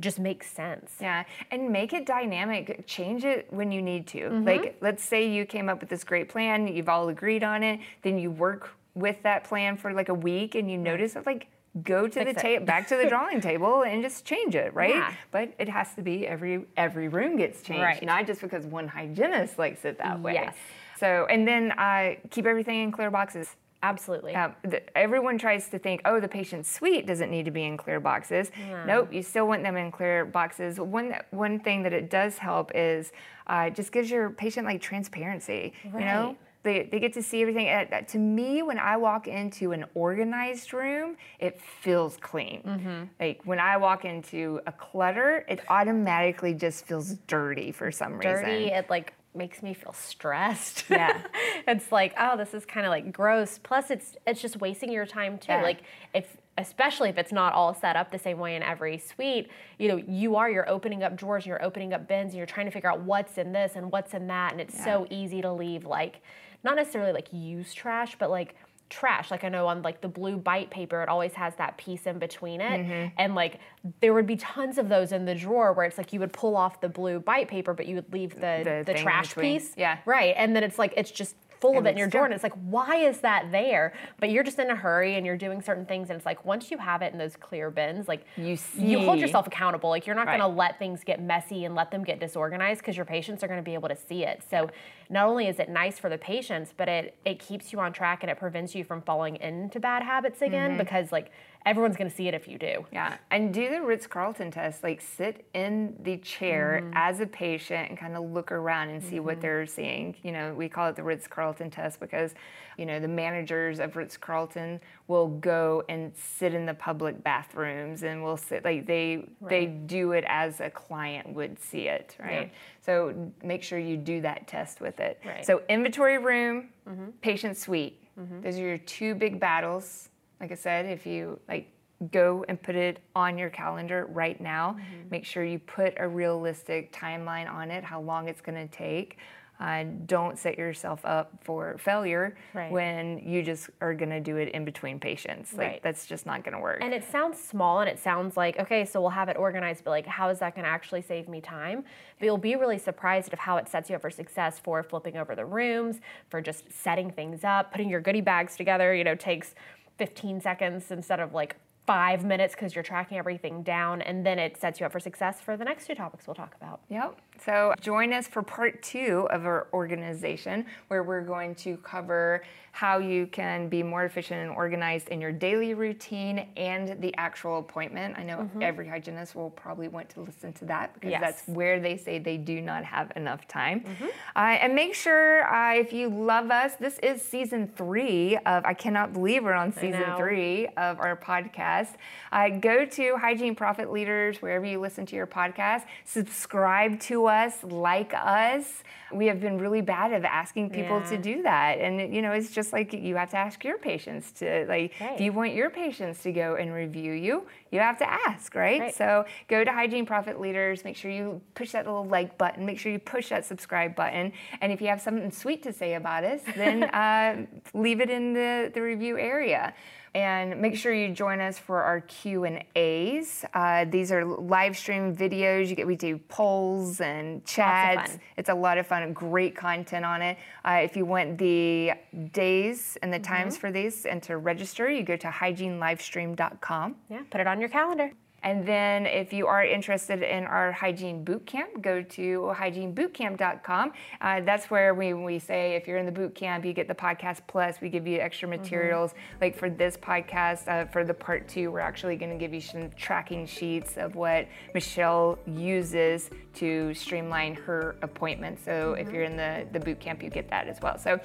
just 0.00 0.18
makes 0.18 0.50
sense. 0.50 0.92
Yeah, 1.00 1.24
and 1.50 1.70
make 1.70 1.92
it 1.92 2.06
dynamic. 2.06 2.84
Change 2.86 3.24
it 3.24 3.46
when 3.50 3.70
you 3.70 3.80
need 3.82 4.06
to. 4.08 4.20
Mm-hmm. 4.22 4.44
Like, 4.44 4.76
let's 4.80 5.04
say 5.04 5.28
you 5.28 5.44
came 5.44 5.68
up 5.68 5.80
with 5.80 5.88
this 5.88 6.04
great 6.04 6.28
plan, 6.28 6.66
you've 6.66 6.88
all 6.88 7.08
agreed 7.08 7.44
on 7.44 7.62
it, 7.62 7.80
then 8.02 8.18
you 8.18 8.30
work 8.30 8.70
with 8.94 9.22
that 9.22 9.44
plan 9.44 9.76
for 9.76 9.92
like 9.92 10.08
a 10.08 10.14
week, 10.14 10.54
and 10.54 10.70
you 10.70 10.78
notice 10.78 11.12
that 11.14 11.26
like 11.26 11.48
go 11.82 12.06
to 12.06 12.24
Fix 12.24 12.34
the 12.34 12.40
table, 12.40 12.64
back 12.66 12.88
to 12.88 12.96
the 12.96 13.06
drawing 13.08 13.40
table, 13.50 13.82
and 13.82 14.02
just 14.02 14.24
change 14.24 14.54
it, 14.54 14.72
right? 14.74 14.94
Yeah. 14.94 15.12
But 15.30 15.52
it 15.58 15.68
has 15.68 15.94
to 15.94 16.02
be 16.02 16.26
every 16.26 16.64
every 16.76 17.08
room 17.08 17.36
gets 17.36 17.62
changed, 17.62 17.82
Right. 17.82 18.02
not 18.02 18.26
just 18.26 18.40
because 18.40 18.64
one 18.66 18.88
hygienist 18.88 19.58
likes 19.58 19.84
it 19.84 19.98
that 19.98 20.20
way. 20.20 20.34
Yes. 20.34 20.54
So, 20.98 21.26
and 21.28 21.46
then 21.46 21.72
uh, 21.72 22.14
keep 22.30 22.46
everything 22.46 22.82
in 22.84 22.92
clear 22.92 23.10
boxes. 23.10 23.56
Absolutely. 23.84 24.34
Uh, 24.34 24.50
the, 24.62 24.96
everyone 24.96 25.36
tries 25.38 25.68
to 25.68 25.78
think, 25.78 26.00
oh, 26.04 26.20
the 26.20 26.28
patient's 26.28 26.70
suite 26.70 27.06
doesn't 27.06 27.30
need 27.30 27.44
to 27.44 27.50
be 27.50 27.64
in 27.64 27.76
clear 27.76 28.00
boxes. 28.00 28.50
Nope, 28.86 29.12
you 29.12 29.22
still 29.22 29.46
want 29.46 29.62
them 29.62 29.76
in 29.76 29.90
clear 29.90 30.24
boxes. 30.24 30.80
One 30.80 31.14
one 31.30 31.60
thing 31.60 31.82
that 31.82 31.92
it 31.92 32.10
does 32.10 32.38
help 32.38 32.72
is 32.74 33.12
uh, 33.46 33.70
just 33.70 33.92
gives 33.92 34.10
your 34.10 34.30
patient 34.30 34.66
like 34.66 34.80
transparency. 34.80 35.74
Right. 35.84 36.00
You 36.00 36.06
know, 36.06 36.36
they, 36.62 36.88
they 36.90 36.98
get 36.98 37.12
to 37.12 37.22
see 37.22 37.42
everything. 37.42 37.68
Uh, 37.68 38.00
to 38.00 38.18
me, 38.18 38.62
when 38.62 38.78
I 38.78 38.96
walk 38.96 39.28
into 39.28 39.72
an 39.72 39.84
organized 39.94 40.72
room, 40.72 41.16
it 41.38 41.60
feels 41.60 42.16
clean. 42.16 42.62
Mm-hmm. 42.66 43.04
Like 43.20 43.42
when 43.44 43.60
I 43.60 43.76
walk 43.76 44.06
into 44.06 44.60
a 44.66 44.72
clutter, 44.72 45.44
it 45.46 45.60
automatically 45.68 46.54
just 46.54 46.86
feels 46.86 47.14
dirty 47.26 47.70
for 47.70 47.92
some 47.92 48.18
Dirty, 48.18 48.50
reason. 48.50 48.68
it 48.78 48.88
like 48.88 49.12
makes 49.34 49.62
me 49.62 49.74
feel 49.74 49.92
stressed. 49.92 50.84
Yeah. 50.90 51.22
it's 51.66 51.90
like, 51.90 52.14
oh, 52.18 52.36
this 52.36 52.54
is 52.54 52.64
kind 52.64 52.86
of 52.86 52.90
like 52.90 53.12
gross. 53.12 53.58
Plus 53.58 53.90
it's 53.90 54.16
it's 54.26 54.40
just 54.40 54.60
wasting 54.60 54.92
your 54.92 55.06
time 55.06 55.38
too. 55.38 55.52
Yeah. 55.52 55.62
Like 55.62 55.82
if 56.14 56.36
especially 56.56 57.08
if 57.08 57.18
it's 57.18 57.32
not 57.32 57.52
all 57.52 57.74
set 57.74 57.96
up 57.96 58.12
the 58.12 58.18
same 58.18 58.38
way 58.38 58.54
in 58.54 58.62
every 58.62 58.98
suite, 58.98 59.48
you 59.78 59.88
know, 59.88 59.96
you 59.96 60.36
are 60.36 60.50
you're 60.50 60.68
opening 60.68 61.02
up 61.02 61.16
drawers 61.16 61.44
and 61.44 61.48
you're 61.48 61.64
opening 61.64 61.92
up 61.92 62.06
bins 62.06 62.30
and 62.30 62.38
you're 62.38 62.46
trying 62.46 62.66
to 62.66 62.72
figure 62.72 62.90
out 62.90 63.00
what's 63.00 63.38
in 63.38 63.52
this 63.52 63.72
and 63.74 63.90
what's 63.90 64.14
in 64.14 64.26
that 64.28 64.52
and 64.52 64.60
it's 64.60 64.82
so 64.82 65.06
easy 65.10 65.42
to 65.42 65.52
leave 65.52 65.84
like 65.84 66.20
not 66.62 66.76
necessarily 66.76 67.12
like 67.12 67.28
used 67.32 67.76
trash, 67.76 68.16
but 68.18 68.30
like 68.30 68.54
trash. 68.90 69.30
Like 69.30 69.44
i 69.44 69.48
know 69.48 69.66
on 69.66 69.82
like 69.82 70.00
the 70.00 70.08
blue 70.08 70.36
bite 70.36 70.70
paper 70.70 71.02
it 71.02 71.08
always 71.08 71.32
has 71.34 71.54
that 71.56 71.76
piece 71.76 72.06
in 72.06 72.18
between 72.18 72.60
it. 72.60 72.80
Mm-hmm. 72.80 73.14
and 73.18 73.34
like 73.34 73.60
there 74.00 74.14
would 74.14 74.26
be 74.26 74.36
tons 74.36 74.78
of 74.78 74.88
those 74.88 75.12
in 75.12 75.24
the 75.24 75.34
drawer 75.34 75.72
where 75.72 75.86
it's 75.86 75.98
like 75.98 76.12
you 76.12 76.20
would 76.20 76.32
pull 76.32 76.56
off 76.56 76.80
the 76.80 76.88
blue 76.88 77.18
bite 77.20 77.48
paper 77.48 77.74
but 77.74 77.86
you 77.86 77.96
would 77.96 78.12
leave 78.12 78.34
the 78.34 78.62
The 78.64 78.82
the, 78.86 78.94
trash 78.94 79.34
piece. 79.34 79.74
Yeah. 79.76 79.98
right. 80.06 80.34
And 80.36 80.54
then 80.54 80.62
it's 80.64 80.78
like 80.78 80.94
it's 80.96 81.10
just 81.10 81.34
full 81.64 81.78
of 81.78 81.86
it 81.86 81.90
in 81.90 81.96
your 81.98 82.24
and 82.24 82.34
it's 82.34 82.42
like 82.42 82.52
why 82.64 82.96
is 82.96 83.18
that 83.20 83.50
there? 83.50 83.94
But 84.20 84.30
you're 84.30 84.44
just 84.44 84.58
in 84.58 84.70
a 84.70 84.76
hurry 84.76 85.14
and 85.16 85.24
you're 85.24 85.36
doing 85.36 85.62
certain 85.62 85.86
things 85.86 86.10
and 86.10 86.16
it's 86.16 86.26
like 86.26 86.44
once 86.44 86.70
you 86.70 86.78
have 86.78 87.00
it 87.02 87.12
in 87.12 87.18
those 87.18 87.36
clear 87.36 87.70
bins 87.70 88.06
like 88.06 88.24
You 88.36 88.56
you 88.76 88.98
hold 89.00 89.18
yourself 89.18 89.46
accountable. 89.46 89.90
Like 89.90 90.06
you're 90.06 90.16
not 90.16 90.26
Right. 90.26 90.38
going 90.38 90.50
to 90.50 90.56
let 90.56 90.78
things 90.78 91.04
get 91.04 91.20
messy 91.22 91.64
and 91.64 91.74
let 91.74 91.90
them 91.90 92.02
get 92.04 92.18
disorganized 92.20 92.80
because 92.80 92.96
your 92.96 93.04
patients 93.06 93.42
are 93.42 93.48
going 93.48 93.58
to 93.58 93.64
be 93.64 93.74
able 93.74 93.88
to 93.88 93.96
see 93.96 94.24
it. 94.24 94.42
So 94.50 94.70
not 95.10 95.26
only 95.26 95.48
is 95.48 95.58
it 95.58 95.68
nice 95.68 95.98
for 95.98 96.08
the 96.08 96.18
patients 96.18 96.72
but 96.76 96.88
it 96.88 97.16
it 97.24 97.38
keeps 97.38 97.72
you 97.72 97.80
on 97.80 97.92
track 97.92 98.22
and 98.22 98.30
it 98.30 98.38
prevents 98.38 98.74
you 98.74 98.84
from 98.84 99.00
falling 99.02 99.36
into 99.36 99.80
bad 99.80 100.02
habits 100.02 100.42
again 100.42 100.70
Mm-hmm. 100.72 100.78
because 100.78 101.12
like 101.12 101.30
everyone's 101.66 101.96
going 101.96 102.10
to 102.10 102.14
see 102.14 102.28
it 102.28 102.34
if 102.34 102.46
you 102.46 102.58
do. 102.58 102.84
Yeah, 102.92 103.16
and 103.30 103.52
do 103.52 103.70
the 103.70 103.80
Ritz 103.80 104.06
Carlton 104.06 104.50
test. 104.50 104.82
Like 104.82 105.00
sit 105.00 105.46
in 105.54 105.96
the 106.02 106.18
chair 106.18 106.80
mm-hmm. 106.82 106.92
as 106.94 107.20
a 107.20 107.26
patient 107.26 107.88
and 107.88 107.98
kind 107.98 108.16
of 108.16 108.30
look 108.30 108.52
around 108.52 108.90
and 108.90 109.02
see 109.02 109.16
mm-hmm. 109.16 109.26
what 109.26 109.40
they're 109.40 109.66
seeing. 109.66 110.14
You 110.22 110.32
know, 110.32 110.54
we 110.54 110.68
call 110.68 110.88
it 110.88 110.96
the 110.96 111.02
Ritz 111.02 111.26
Carlton 111.26 111.70
test 111.70 112.00
because, 112.00 112.34
you 112.76 112.86
know, 112.86 113.00
the 113.00 113.08
managers 113.08 113.80
of 113.80 113.96
Ritz 113.96 114.16
Carlton 114.16 114.80
will 115.08 115.28
go 115.28 115.82
and 115.88 116.12
sit 116.14 116.54
in 116.54 116.66
the 116.66 116.74
public 116.74 117.22
bathrooms 117.22 118.02
and 118.02 118.22
will 118.22 118.36
sit 118.36 118.64
like 118.64 118.86
they 118.86 119.28
right. 119.40 119.50
they 119.50 119.66
do 119.66 120.12
it 120.12 120.24
as 120.28 120.60
a 120.60 120.70
client 120.70 121.32
would 121.34 121.58
see 121.58 121.88
it, 121.88 122.16
right? 122.20 122.48
Yeah. 122.48 122.58
So 122.80 123.32
make 123.42 123.62
sure 123.62 123.78
you 123.78 123.96
do 123.96 124.20
that 124.20 124.46
test 124.46 124.80
with 124.80 125.00
it. 125.00 125.20
Right. 125.24 125.44
So 125.44 125.62
inventory 125.68 126.18
room, 126.18 126.68
mm-hmm. 126.88 127.10
patient 127.22 127.56
suite. 127.56 128.00
Mm-hmm. 128.18 128.42
Those 128.42 128.58
are 128.58 128.62
your 128.62 128.78
two 128.78 129.14
big 129.14 129.40
battles 129.40 130.10
like 130.40 130.52
I 130.52 130.56
said, 130.56 130.86
if 130.86 131.06
you 131.06 131.38
like 131.48 131.70
go 132.10 132.44
and 132.48 132.60
put 132.60 132.74
it 132.74 133.00
on 133.14 133.38
your 133.38 133.50
calendar 133.50 134.06
right 134.10 134.40
now, 134.40 134.72
mm-hmm. 134.72 135.08
make 135.10 135.24
sure 135.24 135.44
you 135.44 135.58
put 135.58 135.94
a 135.98 136.06
realistic 136.06 136.92
timeline 136.92 137.50
on 137.50 137.70
it, 137.70 137.84
how 137.84 138.00
long 138.00 138.28
it's 138.28 138.40
going 138.40 138.56
to 138.56 138.74
take. 138.74 139.18
Uh, 139.60 139.84
don't 140.06 140.36
set 140.36 140.58
yourself 140.58 141.00
up 141.04 141.30
for 141.40 141.76
failure 141.78 142.36
right. 142.54 142.72
when 142.72 143.20
you 143.20 143.40
just 143.40 143.70
are 143.80 143.94
going 143.94 144.10
to 144.10 144.18
do 144.18 144.36
it 144.36 144.48
in 144.48 144.64
between 144.64 144.98
patients. 144.98 145.52
Like 145.52 145.60
right. 145.60 145.80
that's 145.82 146.06
just 146.06 146.26
not 146.26 146.42
going 146.42 146.54
to 146.54 146.60
work. 146.60 146.80
And 146.82 146.92
it 146.92 147.04
sounds 147.04 147.40
small 147.40 147.78
and 147.78 147.88
it 147.88 148.00
sounds 148.00 148.36
like 148.36 148.58
okay, 148.58 148.84
so 148.84 149.00
we'll 149.00 149.10
have 149.10 149.28
it 149.28 149.36
organized, 149.36 149.84
but 149.84 149.90
like 149.90 150.06
how 150.06 150.28
is 150.28 150.40
that 150.40 150.56
going 150.56 150.64
to 150.64 150.70
actually 150.70 151.02
save 151.02 151.28
me 151.28 151.40
time? 151.40 151.84
But 152.18 152.26
you'll 152.26 152.36
be 152.36 152.56
really 152.56 152.78
surprised 152.78 153.32
of 153.32 153.38
how 153.38 153.56
it 153.58 153.68
sets 153.68 153.88
you 153.88 153.94
up 153.94 154.02
for 154.02 154.10
success 154.10 154.58
for 154.58 154.82
flipping 154.82 155.16
over 155.16 155.36
the 155.36 155.44
rooms, 155.46 156.00
for 156.30 156.40
just 156.40 156.64
setting 156.72 157.12
things 157.12 157.44
up, 157.44 157.70
putting 157.70 157.88
your 157.88 158.00
goodie 158.00 158.22
bags 158.22 158.56
together. 158.56 158.92
You 158.92 159.04
know, 159.04 159.14
takes 159.14 159.54
15 159.98 160.40
seconds 160.40 160.90
instead 160.90 161.20
of 161.20 161.32
like 161.32 161.56
five 161.86 162.24
minutes 162.24 162.54
because 162.54 162.74
you're 162.74 162.84
tracking 162.84 163.18
everything 163.18 163.62
down 163.62 164.00
and 164.02 164.24
then 164.24 164.38
it 164.38 164.56
sets 164.56 164.80
you 164.80 164.86
up 164.86 164.92
for 164.92 165.00
success 165.00 165.40
for 165.40 165.56
the 165.56 165.64
next 165.64 165.86
two 165.86 165.94
topics 165.94 166.26
we'll 166.26 166.34
talk 166.34 166.54
about. 166.56 166.80
Yep. 166.88 167.18
So 167.44 167.74
join 167.80 168.12
us 168.12 168.26
for 168.26 168.42
part 168.42 168.82
two 168.82 169.28
of 169.30 169.46
our 169.46 169.68
organization 169.72 170.66
where 170.88 171.02
we're 171.02 171.22
going 171.22 171.54
to 171.56 171.76
cover 171.78 172.42
how 172.74 172.98
you 172.98 173.24
can 173.28 173.68
be 173.68 173.84
more 173.84 174.04
efficient 174.04 174.40
and 174.40 174.50
organized 174.50 175.08
in 175.10 175.20
your 175.20 175.30
daily 175.30 175.74
routine 175.74 176.48
and 176.56 177.00
the 177.00 177.14
actual 177.16 177.60
appointment. 177.60 178.18
I 178.18 178.24
know 178.24 178.38
mm-hmm. 178.38 178.62
every 178.62 178.88
hygienist 178.88 179.36
will 179.36 179.50
probably 179.50 179.86
want 179.86 180.08
to 180.10 180.22
listen 180.22 180.52
to 180.54 180.64
that 180.64 180.92
because 180.94 181.12
yes. 181.12 181.20
that's 181.20 181.46
where 181.46 181.78
they 181.78 181.96
say 181.96 182.18
they 182.18 182.36
do 182.36 182.60
not 182.60 182.82
have 182.82 183.12
enough 183.14 183.46
time. 183.46 183.82
Mm-hmm. 183.82 184.06
Uh, 184.34 184.40
and 184.40 184.74
make 184.74 184.96
sure 184.96 185.46
uh, 185.46 185.74
if 185.74 185.92
you 185.92 186.08
love 186.08 186.50
us, 186.50 186.74
this 186.74 186.98
is 186.98 187.22
season 187.22 187.70
three 187.76 188.36
of, 188.38 188.64
I 188.64 188.74
cannot 188.74 189.12
believe 189.12 189.44
we're 189.44 189.52
on 189.52 189.72
season 189.72 190.16
three 190.16 190.66
of 190.76 190.98
our 190.98 191.16
podcast. 191.16 191.90
Uh, 192.32 192.48
go 192.48 192.84
to 192.84 193.16
Hygiene 193.18 193.54
Profit 193.54 193.92
Leaders, 193.92 194.42
wherever 194.42 194.66
you 194.66 194.80
listen 194.80 195.06
to 195.06 195.14
your 195.14 195.28
podcast, 195.28 195.84
subscribe 196.04 196.98
to 197.02 197.23
us, 197.26 197.62
like 197.62 198.12
us. 198.14 198.82
We 199.12 199.26
have 199.26 199.40
been 199.40 199.58
really 199.58 199.80
bad 199.80 200.12
at 200.12 200.24
asking 200.24 200.70
people 200.70 200.98
yeah. 200.98 201.10
to 201.10 201.18
do 201.18 201.42
that. 201.42 201.78
And, 201.78 202.12
you 202.12 202.20
know, 202.20 202.32
it's 202.32 202.50
just 202.50 202.64
just 202.64 202.72
like 202.72 202.92
you 202.94 203.14
have 203.16 203.30
to 203.30 203.36
ask 203.36 203.62
your 203.62 203.76
patients 203.76 204.32
to 204.32 204.64
like 204.68 204.94
right. 205.00 205.14
if 205.14 205.20
you 205.20 205.32
want 205.32 205.52
your 205.52 205.68
patients 205.68 206.22
to 206.22 206.32
go 206.32 206.54
and 206.56 206.72
review 206.72 207.12
you 207.12 207.46
you 207.70 207.78
have 207.78 207.98
to 207.98 208.10
ask 208.10 208.54
right? 208.54 208.80
right? 208.80 208.94
so 208.94 209.24
go 209.48 209.62
to 209.62 209.70
hygiene 209.70 210.06
profit 210.06 210.40
leaders 210.40 210.82
make 210.82 210.96
sure 210.96 211.10
you 211.10 211.40
push 211.54 211.72
that 211.72 211.84
little 211.84 212.06
like 212.06 212.38
button 212.38 212.64
make 212.64 212.78
sure 212.78 212.90
you 212.90 212.98
push 212.98 213.28
that 213.28 213.44
subscribe 213.44 213.94
button 213.94 214.32
and 214.62 214.72
if 214.72 214.80
you 214.80 214.88
have 214.88 215.00
something 215.00 215.30
sweet 215.30 215.62
to 215.62 215.72
say 215.72 215.94
about 215.94 216.24
us 216.24 216.40
then 216.56 216.84
uh, 216.94 217.44
leave 217.74 218.00
it 218.00 218.08
in 218.08 218.32
the, 218.32 218.70
the 218.72 218.80
review 218.80 219.18
area 219.18 219.74
and 220.14 220.60
make 220.60 220.76
sure 220.76 220.94
you 220.94 221.12
join 221.12 221.40
us 221.40 221.58
for 221.58 221.82
our 221.82 222.00
Q 222.02 222.44
and 222.44 222.64
A's. 222.76 223.44
Uh, 223.52 223.84
these 223.84 224.12
are 224.12 224.24
live 224.24 224.76
stream 224.76 225.14
videos. 225.14 225.68
You 225.68 225.74
get 225.74 225.86
we 225.86 225.96
do 225.96 226.18
polls 226.28 227.00
and 227.00 227.44
chats. 227.44 228.18
It's 228.36 228.48
a 228.48 228.54
lot 228.54 228.78
of 228.78 228.86
fun. 228.86 229.12
Great 229.12 229.56
content 229.56 230.04
on 230.04 230.22
it. 230.22 230.38
Uh, 230.64 230.80
if 230.82 230.96
you 230.96 231.04
want 231.04 231.36
the 231.38 231.92
days 232.32 232.96
and 233.02 233.12
the 233.12 233.18
times 233.18 233.56
for 233.56 233.72
these 233.72 234.06
and 234.06 234.22
to 234.22 234.36
register, 234.36 234.90
you 234.90 235.02
go 235.02 235.16
to 235.16 235.28
hygienelivestream.com. 235.28 236.96
Yeah, 237.10 237.22
put 237.30 237.40
it 237.40 237.46
on 237.46 237.60
your 237.60 237.68
calendar. 237.68 238.12
And 238.44 238.66
then 238.66 239.06
if 239.06 239.32
you 239.32 239.46
are 239.46 239.64
interested 239.64 240.22
in 240.22 240.44
our 240.44 240.70
hygiene 240.70 241.24
boot 241.24 241.46
camp, 241.46 241.80
go 241.80 242.02
to 242.02 242.52
hygienebootcamp.com. 242.54 243.92
Uh, 244.20 244.40
that's 244.42 244.70
where 244.70 244.94
we, 244.94 245.14
we 245.14 245.38
say 245.38 245.74
if 245.74 245.88
you're 245.88 245.96
in 245.96 246.04
the 246.04 246.12
boot 246.12 246.34
camp, 246.34 246.64
you 246.66 246.74
get 246.74 246.86
the 246.86 246.94
podcast 246.94 247.40
plus, 247.46 247.80
we 247.80 247.88
give 247.88 248.06
you 248.06 248.18
extra 248.20 248.46
mm-hmm. 248.46 248.62
materials. 248.62 249.12
Mm-hmm. 249.12 249.38
Like 249.40 249.56
for 249.56 249.70
this 249.70 249.96
podcast, 249.96 250.68
uh, 250.68 250.84
for 250.90 251.04
the 251.04 251.14
part 251.14 251.48
two, 251.48 251.72
we're 251.72 251.80
actually 251.80 252.16
going 252.16 252.30
to 252.30 252.38
give 252.38 252.52
you 252.52 252.60
some 252.60 252.90
tracking 252.90 253.46
sheets 253.46 253.96
of 253.96 254.14
what 254.14 254.46
Michelle 254.74 255.38
uses 255.46 256.28
to 256.56 256.92
streamline 256.92 257.54
her 257.54 257.96
appointments. 258.02 258.62
So 258.62 258.92
mm-hmm. 258.92 259.08
if 259.08 259.14
you're 259.14 259.24
in 259.24 259.36
the, 259.38 259.66
the 259.72 259.80
boot 259.80 260.00
camp, 260.00 260.22
you 260.22 260.28
get 260.28 260.50
that 260.50 260.68
as 260.68 260.82
well. 260.82 260.98
So 260.98 261.18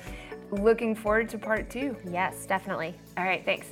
looking 0.51 0.95
forward 0.95 1.27
to 1.29 1.37
part 1.37 1.69
two. 1.69 1.97
Yes, 2.09 2.45
definitely. 2.45 2.95
All 3.17 3.25
right, 3.25 3.43
thanks. 3.43 3.67